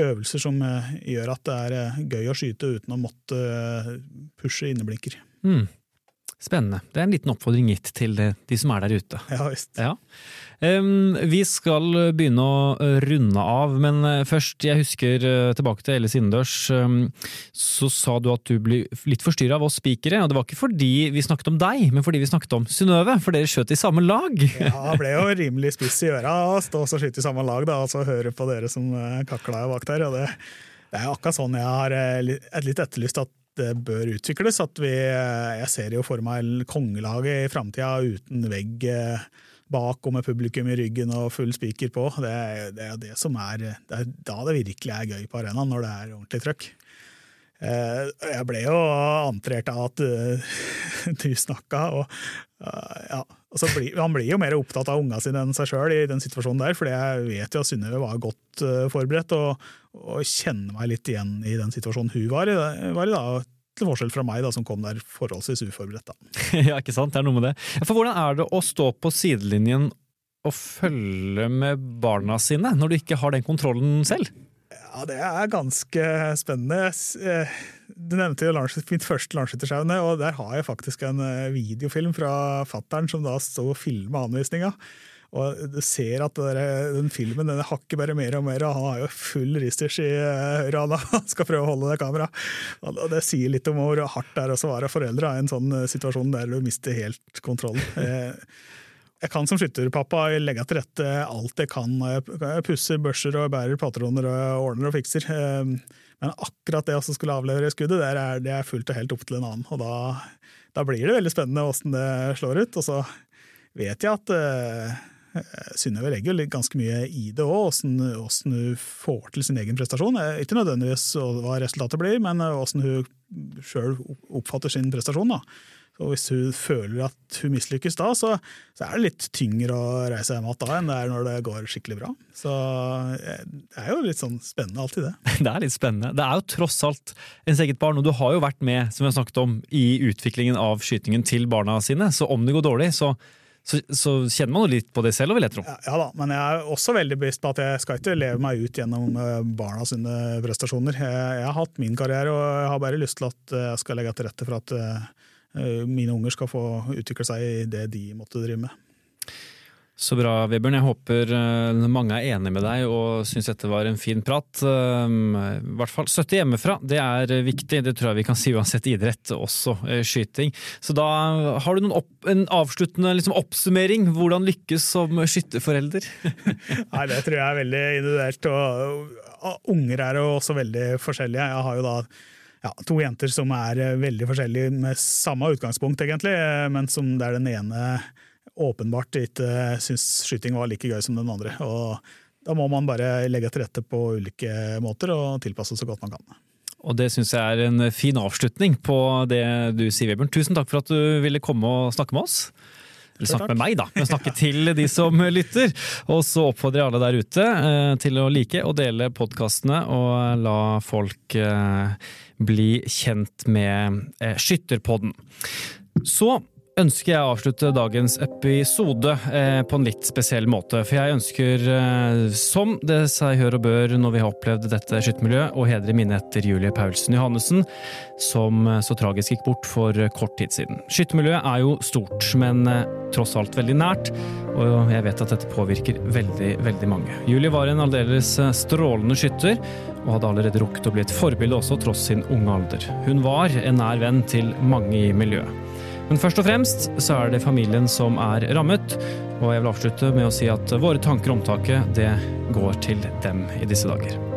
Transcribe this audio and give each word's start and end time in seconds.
øvelser 0.04 0.42
som 0.42 0.62
eh, 0.66 0.94
gjør 1.16 1.34
at 1.36 1.44
det 1.48 1.58
er 1.66 1.76
eh, 1.80 2.00
gøy 2.14 2.32
å 2.32 2.38
skyte 2.38 2.72
uten 2.78 2.96
å 2.96 3.02
måtte 3.02 3.40
eh, 3.40 3.92
pushe 4.40 4.72
inneblinker. 4.72 5.18
Mm. 5.46 5.68
Spennende. 6.40 6.80
Det 6.94 7.02
er 7.02 7.04
en 7.04 7.12
liten 7.12 7.32
oppfordring 7.34 7.68
gitt 7.68 7.90
til 7.92 8.14
de, 8.16 8.58
som 8.58 8.72
er 8.72 8.86
der 8.86 9.02
ute. 9.02 9.18
Ja, 9.28 9.48
visst. 9.52 9.74
Ja. 9.76 9.98
Vi 10.60 11.40
skal 11.48 11.86
begynne 12.16 12.44
å 12.44 12.60
eh, 12.84 12.98
runde 13.04 13.44
av, 13.44 13.76
men 13.80 14.00
eh, 14.08 14.22
først, 14.28 14.64
jeg 14.64 14.80
husker 14.82 15.24
eh, 15.24 15.52
tilbake 15.56 15.84
til 15.84 15.98
Ellis 15.98 16.16
innendørs, 16.16 16.54
så 17.56 17.90
sa 17.92 18.18
du 18.24 18.32
at 18.32 18.44
du 18.48 18.56
ble 18.64 18.82
litt 19.08 19.24
forstyrra 19.24 19.56
av 19.56 19.66
oss 19.68 19.80
spikere, 19.80 20.20
og 20.24 20.32
det 20.32 20.38
var 20.38 20.48
ikke 20.48 20.60
fordi 20.60 21.10
vi 21.16 21.24
snakket 21.24 21.52
om 21.52 21.60
deg, 21.60 21.90
men 21.96 22.08
fordi 22.08 22.22
vi 22.24 22.32
snakket 22.32 22.56
om 22.56 22.68
Synnøve, 22.72 23.18
for 23.24 23.36
dere 23.36 23.48
skjøt 23.48 23.76
i 23.76 23.80
samme 23.80 24.04
lag. 24.04 24.36
Ja, 24.60 24.96
ble 25.00 25.16
jo 25.16 25.28
rimelig 25.40 25.76
spiss 25.76 26.02
i 26.08 26.12
øra 26.12 26.38
å 26.54 26.60
stå 26.64 26.86
og 26.86 26.92
skyte 26.92 27.20
i 27.20 27.26
samme 27.26 27.44
lag 27.48 27.68
da, 27.68 27.82
og 27.84 27.92
så 27.92 28.04
høre 28.08 28.32
på 28.36 28.48
dere 28.48 28.72
som 28.72 28.92
kakla 29.28 29.66
bak 29.72 29.88
der. 29.92 30.08
Og 30.08 30.16
det, 30.16 30.28
det 30.92 31.02
er 31.02 31.08
jo 31.08 31.16
akkurat 31.16 31.40
sånn 31.40 31.60
jeg 31.60 31.68
har 31.68 32.64
litt 32.64 32.84
etterlyst 32.84 33.24
at 33.24 33.32
det 33.60 33.74
bør 33.86 34.16
utvikles. 34.16 34.60
At 34.64 34.82
vi, 34.82 34.94
eh, 34.94 35.60
jeg 35.62 35.70
ser 35.72 35.96
jo 35.98 36.06
for 36.06 36.24
meg 36.26 36.66
kongelaget 36.70 37.46
i 37.46 37.52
framtida 37.52 37.92
uten 38.06 38.50
vegg 38.52 38.88
eh, 38.90 39.30
bak 39.70 40.08
og 40.10 40.16
med 40.16 40.26
publikum 40.26 40.70
i 40.72 40.78
ryggen 40.80 41.14
og 41.14 41.32
full 41.36 41.54
spiker 41.54 41.92
på. 41.94 42.08
Det, 42.24 42.36
det 42.78 42.88
er 42.88 43.02
det 43.02 43.16
som 43.22 43.38
er, 43.38 43.62
det 43.86 44.00
er 44.00 44.10
da 44.26 44.42
det 44.48 44.58
virkelig 44.64 44.96
er 44.96 45.12
gøy 45.14 45.28
på 45.30 45.44
arenaen, 45.44 45.70
når 45.70 45.86
det 45.86 45.92
er 45.96 46.16
ordentlig 46.16 46.46
trøkk. 46.48 46.70
Eh, 47.60 48.06
jeg 48.24 48.46
ble 48.48 48.62
jo 48.64 48.76
antrert 49.26 49.68
av 49.72 49.90
at 49.90 50.04
uh, 50.06 50.54
du 51.22 51.28
snakka, 51.36 51.84
og 52.00 52.06
uh, 52.08 52.98
ja. 53.10 53.26
Altså, 53.50 53.66
han 53.98 54.14
blir 54.14 54.28
jo 54.30 54.38
mer 54.38 54.54
opptatt 54.54 54.92
av 54.94 55.02
unga 55.02 55.18
sine 55.24 55.42
enn 55.42 55.56
seg 55.58 55.72
sjøl 55.72 55.90
i 55.96 56.04
den 56.08 56.22
situasjonen 56.22 56.62
der, 56.62 56.76
for 56.78 56.86
jeg 56.86 57.24
vet 57.26 57.56
jo 57.56 57.64
at 57.64 57.66
Synnøve 57.66 57.98
var 58.04 58.20
godt 58.22 58.62
forberedt, 58.94 59.34
og, 59.34 59.64
og, 59.98 60.20
kjenner 60.22 60.76
meg 60.76 60.92
litt 60.92 61.10
igjen 61.10 61.40
i 61.42 61.56
den 61.58 61.74
situasjonen 61.74 62.14
hun 62.14 62.28
var 62.30 62.52
i. 62.52 62.54
Var 62.94 63.10
i 63.10 63.16
da, 63.16 63.24
til 63.80 63.90
forskjell 63.90 64.12
fra 64.14 64.26
meg, 64.28 64.44
da, 64.46 64.52
som 64.54 64.68
kom 64.68 64.86
der 64.86 65.00
forholdsvis 65.02 65.66
uforberedt. 65.66 66.14
Ja, 66.70 66.78
ikke 66.78 66.94
sant. 66.94 67.16
Det 67.16 67.24
er 67.24 67.26
noe 67.26 67.40
med 67.40 67.50
det. 67.50 67.56
For 67.82 67.96
hvordan 67.98 68.22
er 68.22 68.38
det 68.38 68.50
å 68.54 68.62
stå 68.62 68.92
på 69.02 69.12
sidelinjen 69.14 69.90
og 70.46 70.56
følge 70.56 71.50
med 71.52 71.82
barna 72.04 72.38
sine, 72.38 72.76
når 72.78 72.92
du 72.92 73.00
ikke 73.00 73.18
har 73.24 73.34
den 73.34 73.46
kontrollen 73.50 74.04
selv? 74.08 74.30
Ja, 75.00 75.06
det 75.08 75.20
er 75.24 75.48
ganske 75.48 76.06
spennende. 76.36 76.90
Eh, 77.24 77.60
du 77.96 78.18
nevnte 78.20 78.50
jo 78.50 78.64
mitt 78.90 79.06
første 79.08 79.38
Landsskytterskjauene, 79.38 79.96
og 80.04 80.18
der 80.20 80.34
har 80.36 80.58
jeg 80.58 80.66
faktisk 80.68 81.06
en 81.08 81.22
eh, 81.24 81.54
videofilm 81.54 82.12
fra 82.18 82.66
fattern 82.68 83.08
som 83.08 83.24
da 83.24 83.38
sto 83.40 83.70
og 83.72 83.78
filma 83.80 84.26
anvisninga. 84.28 84.74
Og 85.40 85.62
du 85.72 85.78
ser 85.86 86.26
at 86.26 86.36
den 86.36 87.08
filmen 87.14 87.48
den 87.48 87.62
hakker 87.64 88.02
bare 88.02 88.18
mer 88.18 88.36
og 88.42 88.44
mer, 88.50 88.66
og 88.68 88.76
han 88.76 88.88
har 88.90 89.00
jo 89.06 89.10
full 89.14 89.56
risters 89.64 90.02
i 90.04 90.10
eh, 90.10 90.66
høyre 90.66 90.84
hånd. 90.84 90.98
Han 91.14 91.32
skal 91.32 91.48
prøve 91.48 91.64
å 91.64 91.70
holde 91.70 91.94
det 91.94 92.02
kameraet. 92.04 92.44
Og 92.84 93.06
det 93.14 93.24
sier 93.24 93.56
litt 93.56 93.72
om 93.72 93.80
hvor 93.80 94.04
hardt 94.04 94.36
det 94.36 94.50
er 94.50 94.56
å 94.58 94.74
være 94.74 94.92
foreldre 94.92 95.32
i 95.32 95.46
en 95.46 95.54
sånn 95.54 95.72
situasjon 95.96 96.36
der 96.36 96.52
du 96.52 96.60
mister 96.66 96.98
helt 97.06 97.44
kontrollen. 97.46 97.88
Jeg 99.20 99.32
kan 99.34 99.48
som 99.50 99.60
skytterpappa 99.60 100.30
legge 100.40 100.64
til 100.68 100.80
rette 100.80 101.08
alt 101.26 101.60
jeg 101.60 101.70
kan. 101.72 101.92
Jeg 102.00 102.64
pusser 102.64 103.02
børser 103.04 103.36
og 103.36 103.50
bærer 103.52 103.80
patroner 103.80 104.28
og 104.30 104.70
ordner 104.70 104.88
og 104.88 104.96
fikser. 104.96 105.26
Ehm, 105.34 105.74
men 106.24 106.32
akkurat 106.32 106.88
det 106.88 106.96
å 106.96 107.04
skulle 107.04 107.36
avlevere 107.36 107.72
skuddet, 107.74 108.00
det 108.00 108.08
er, 108.14 108.40
det 108.44 108.54
er 108.56 108.68
fullt 108.68 108.92
og 108.92 108.96
helt 108.96 109.16
opp 109.16 109.26
til 109.28 109.40
en 109.40 109.48
annen. 109.50 109.66
Og 109.76 109.82
da, 109.82 109.94
da 110.76 110.86
blir 110.88 111.04
det 111.04 111.18
veldig 111.18 111.34
spennende 111.34 111.68
åssen 111.68 111.96
det 111.96 112.08
slår 112.40 112.62
ut. 112.64 112.80
Og 112.80 112.86
så 112.88 113.00
vet 113.80 114.08
jeg 114.08 114.14
at 114.14 114.32
uh, 114.32 114.96
Synnøve 115.78 116.14
legger 116.14 116.40
ganske 116.52 116.80
mye 116.80 117.02
i 117.06 117.30
det 117.36 117.44
òg, 117.44 117.74
åssen 117.74 118.00
hun 118.56 118.80
får 118.80 119.34
til 119.36 119.50
sin 119.50 119.60
egen 119.60 119.76
prestasjon. 119.80 120.16
Ikke 120.40 120.56
nødvendigvis 120.58 121.12
hva 121.20 121.60
resultatet 121.60 122.00
blir, 122.00 122.24
men 122.24 122.40
åssen 122.48 122.88
hun 122.88 123.60
sjøl 123.60 124.00
oppfatter 124.40 124.72
sin 124.74 124.88
prestasjon. 124.96 125.36
da. 125.36 125.44
Og 126.00 126.14
hvis 126.14 126.30
hun 126.32 126.52
føler 126.56 127.08
at 127.10 127.40
hun 127.44 127.54
mislykkes 127.54 127.98
da, 128.00 128.10
så, 128.18 128.36
så, 128.78 128.86
er 128.86 128.94
det 128.96 129.04
litt 129.04 129.26
tyngre 129.36 129.76
å 129.76 129.88
reise 130.12 130.36
hjem 130.36 130.48
igjen 130.48 130.62
da 130.62 130.78
enn 130.78 130.92
det 130.92 130.98
er 130.98 131.12
når 131.12 131.26
det 131.28 131.36
går 131.48 131.66
skikkelig 131.70 131.98
bra. 132.00 132.12
Så 132.36 132.54
eh, 133.18 133.42
det 133.50 133.84
er 133.84 133.90
jo 133.92 134.06
litt 134.06 134.22
sånn 134.22 134.38
spennende 134.44 134.86
alltid, 134.86 135.10
det. 135.10 135.16
Det 135.46 135.52
er 135.52 135.66
litt 135.66 135.76
spennende. 135.76 136.14
Det 136.16 136.24
er 136.26 136.40
jo 136.40 136.48
tross 136.56 136.80
alt 136.88 137.14
ens 137.50 137.64
eget 137.64 137.82
barn, 137.82 138.00
og 138.00 138.08
du 138.08 138.14
har 138.16 138.36
jo 138.36 138.46
vært 138.46 138.64
med 138.64 138.94
som 138.96 139.04
vi 139.04 139.12
har 139.12 139.18
snakket 139.18 139.44
om, 139.44 139.60
i 139.76 140.00
utviklingen 140.10 140.60
av 140.60 140.84
skytingen 140.86 141.26
til 141.28 141.50
barna 141.52 141.80
sine, 141.84 142.10
så 142.16 142.28
om 142.32 142.48
det 142.48 142.56
går 142.56 142.66
dårlig, 142.70 142.94
så 142.96 143.14
så, 143.70 143.78
så, 143.94 144.12
kjenner 144.32 144.54
man 144.56 144.64
jo 144.64 144.70
litt 144.72 144.88
på 144.96 145.02
det 145.06 145.12
selv, 145.14 145.36
vil 145.36 145.46
jeg 145.46 145.54
tro. 145.54 145.64
Ja, 145.68 145.76
ja, 145.86 145.98
da, 146.00 146.06
men 146.18 146.32
jeg 146.34 146.40
er 146.40 146.70
også 146.74 146.94
veldig 146.96 147.18
bevisst 147.20 147.42
på 147.44 147.52
at 147.52 147.60
jeg 147.62 147.82
skal 147.84 148.00
ikke 148.00 148.16
leve 148.18 148.40
meg 148.42 148.64
ut 148.64 148.80
gjennom 148.80 149.20
eh, 149.20 149.42
barna 149.60 149.86
sine 149.86 150.14
prestasjoner. 150.42 150.98
Jeg, 150.98 151.20
jeg 151.42 151.46
har 151.46 151.58
hatt 151.60 151.82
min 151.84 151.98
karriere, 152.00 152.34
og 152.34 152.40
jeg 152.40 152.72
har 152.72 152.82
bare 152.82 153.02
lyst 153.04 153.20
til 153.20 153.28
at 153.28 153.54
jeg 153.60 153.82
skal 153.84 154.00
legge 154.00 154.16
til 154.16 154.30
rette 154.30 154.48
for 154.48 154.58
at 154.58 154.74
Eh, 154.80 155.02
mine 155.90 156.14
unger 156.14 156.36
skal 156.36 156.50
få 156.52 156.62
utvikle 156.94 157.26
seg 157.26 157.42
i 157.42 157.66
det 157.66 157.88
de 157.94 158.04
måtte 158.14 158.42
drive 158.44 158.62
med. 158.68 158.76
Så 160.00 160.16
bra, 160.16 160.46
Vebjørn. 160.48 160.78
Jeg 160.78 160.86
håper 160.86 161.32
eh, 161.36 161.80
mange 161.92 162.16
er 162.16 162.38
enig 162.38 162.54
med 162.56 162.64
deg 162.64 162.86
og 162.88 163.26
syns 163.28 163.50
dette 163.50 163.68
var 163.68 163.84
en 163.90 164.00
fin 164.00 164.22
prat. 164.24 164.62
Eh, 164.64 165.12
I 165.12 165.74
hvert 165.76 165.92
fall 165.92 166.08
støtte 166.08 166.38
hjemmefra, 166.38 166.78
det 166.80 167.02
er 167.04 167.34
viktig. 167.44 167.82
Det 167.84 167.94
tror 168.00 168.14
jeg 168.14 168.22
vi 168.22 168.26
kan 168.30 168.40
si 168.40 168.54
uansett 168.56 168.88
idrett, 168.88 169.34
også 169.36 169.76
skyting. 170.08 170.56
Så 170.80 170.96
da 170.96 171.10
har 171.66 171.76
du 171.76 171.92
opp, 171.92 172.14
en 172.32 172.46
avsluttende 172.48 173.12
liksom, 173.20 173.36
oppsummering. 173.42 174.08
Hvordan 174.16 174.48
lykkes 174.48 174.88
som 174.96 175.20
skytterforelder? 175.20 176.08
Nei, 176.96 177.06
det 177.12 177.20
tror 177.26 177.36
jeg 177.36 177.44
er 177.44 177.60
veldig 177.60 177.86
individuelt. 178.00 178.52
Og, 178.56 179.30
og 179.52 179.76
unger 179.76 180.08
er 180.08 180.24
jo 180.24 180.28
også 180.38 180.56
veldig 180.64 180.90
forskjellige. 181.04 181.52
Jeg 181.58 181.68
har 181.68 181.82
jo 181.82 181.88
da 181.90 181.98
ja, 182.64 182.72
to 182.86 183.00
jenter 183.02 183.32
som 183.32 183.52
er 183.56 183.80
eh, 183.84 184.00
veldig 184.00 184.28
forskjellige 184.30 184.74
med 184.76 185.00
samme 185.00 185.52
utgangspunkt, 185.56 186.02
egentlig, 186.04 186.34
eh, 186.36 186.68
men 186.74 186.90
som 186.92 187.14
der 187.20 187.38
den 187.38 187.48
ene 187.52 188.00
åpenbart 188.60 189.22
ikke 189.22 189.78
syns 189.80 190.06
skyting 190.28 190.58
var 190.58 190.68
like 190.68 190.90
gøy 190.90 191.00
som 191.04 191.16
den 191.16 191.30
andre. 191.32 191.54
Og 191.64 191.96
da 192.46 192.56
må 192.58 192.68
man 192.72 192.88
bare 192.90 193.30
legge 193.32 193.52
til 193.54 193.64
rette 193.64 193.84
på 193.86 194.02
ulike 194.20 194.52
måter 194.84 195.14
og 195.16 195.40
tilpasse 195.44 195.78
så 195.80 195.88
godt 195.88 196.04
man 196.04 196.18
kan. 196.18 196.40
Og 196.80 196.96
det 196.96 197.10
syns 197.12 197.32
jeg 197.36 197.44
er 197.44 197.66
en 197.68 197.86
fin 197.92 198.18
avslutning 198.20 198.76
på 198.84 198.98
det 199.32 199.44
du 199.80 199.86
sier, 199.92 200.12
Vebjørn. 200.12 200.32
Tusen 200.32 200.56
takk 200.58 200.70
for 200.72 200.82
at 200.82 200.92
du 200.92 201.20
ville 201.24 201.42
komme 201.44 201.68
og 201.68 201.96
snakke 201.96 202.16
med 202.16 202.28
oss. 202.28 202.38
Eller 203.20 203.30
snakke 203.34 203.52
med 203.52 203.60
meg, 203.60 203.76
da, 203.80 203.86
men 203.94 204.08
snakke 204.08 204.34
til 204.36 204.72
de 204.78 204.88
som 204.92 205.22
lytter. 205.28 205.74
Og 206.10 206.24
så 206.24 206.48
oppfordrer 206.50 206.82
jeg 206.82 206.90
alle 206.90 207.04
der 207.04 207.20
ute 207.20 207.46
eh, 207.46 207.94
til 208.00 208.20
å 208.22 208.30
like 208.32 208.64
og 208.64 208.78
dele 208.80 209.12
podkastene, 209.14 209.84
og 209.92 210.44
la 210.44 210.60
folk 210.84 211.38
bli 212.40 212.70
kjent 212.88 213.48
med 213.52 214.00
eh, 214.24 214.38
Skytterpodden. 214.40 215.14
Så 216.08 216.40
ønsker 216.80 217.14
jeg 217.14 217.20
å 217.22 217.32
avslutte 217.34 217.72
dagens 217.76 218.16
episode 218.24 219.12
eh, 219.36 219.62
på 219.68 219.80
en 219.80 219.86
litt 219.88 220.06
spesiell 220.08 220.48
måte. 220.50 220.82
For 220.88 220.98
jeg 221.00 221.16
ønsker, 221.18 221.66
eh, 221.76 222.22
som 222.38 222.78
det 222.86 223.02
seg 223.14 223.40
hør 223.42 223.58
og 223.58 223.64
bør 223.66 223.96
når 224.00 224.14
vi 224.16 224.22
har 224.24 224.32
opplevd 224.32 224.70
dette 224.72 225.02
skyttermiljøet, 225.04 225.58
å 225.60 225.68
hedre 225.68 225.96
minnet 225.98 226.20
etter 226.22 226.48
Julie 226.48 226.72
Paulsen 226.76 227.18
Johannessen, 227.18 227.66
som 228.22 228.68
eh, 228.68 228.80
så 228.86 228.98
tragisk 229.00 229.36
gikk 229.36 229.46
bort 229.48 229.70
for 229.70 230.00
kort 230.16 230.38
tid 230.40 230.56
siden. 230.56 230.82
Skyttermiljøet 230.92 231.44
er 231.44 231.64
jo 231.66 231.76
stort, 231.86 232.28
men 232.40 232.64
tross 233.14 233.36
alt 233.40 233.58
veldig 233.58 233.76
nært, 233.80 234.12
og 234.54 234.92
jeg 234.94 235.06
vet 235.06 235.24
at 235.24 235.34
dette 235.34 235.50
påvirker 235.52 236.00
veldig, 236.14 236.52
veldig 236.66 236.90
mange. 236.92 237.22
Julie 237.30 237.52
var 237.54 237.72
en 237.72 237.84
aldeles 237.86 238.36
strålende 238.56 239.18
skytter, 239.20 239.60
og 240.06 240.14
hadde 240.16 240.30
allerede 240.32 240.62
rukket 240.62 240.88
å 240.88 240.94
bli 240.96 241.04
et 241.04 241.14
forbilde 241.14 241.60
også, 241.60 241.80
tross 241.82 242.08
sin 242.12 242.24
unge 242.32 242.56
alder. 242.56 242.88
Hun 243.08 243.24
var 243.26 243.54
en 243.60 243.82
nær 243.82 244.00
venn 244.02 244.24
til 244.30 244.54
mange 244.62 245.10
i 245.10 245.10
miljøet. 245.16 245.69
Men 246.10 246.18
først 246.18 246.42
og 246.42 246.48
fremst 246.48 246.88
så 246.98 247.20
er 247.20 247.34
det 247.34 247.44
familien 247.44 247.86
som 247.90 248.18
er 248.22 248.48
rammet, 248.58 248.98
og 249.40 249.54
jeg 249.54 249.62
vil 249.62 249.72
avslutte 249.72 250.10
med 250.16 250.30
å 250.30 250.34
si 250.34 250.50
at 250.50 250.74
våre 250.82 251.02
tanker 251.02 251.36
om 251.36 251.46
taket, 251.46 251.94
det 251.98 252.10
går 252.56 252.82
til 252.86 253.06
dem 253.26 253.46
i 253.62 253.70
disse 253.70 253.90
dager. 253.90 254.29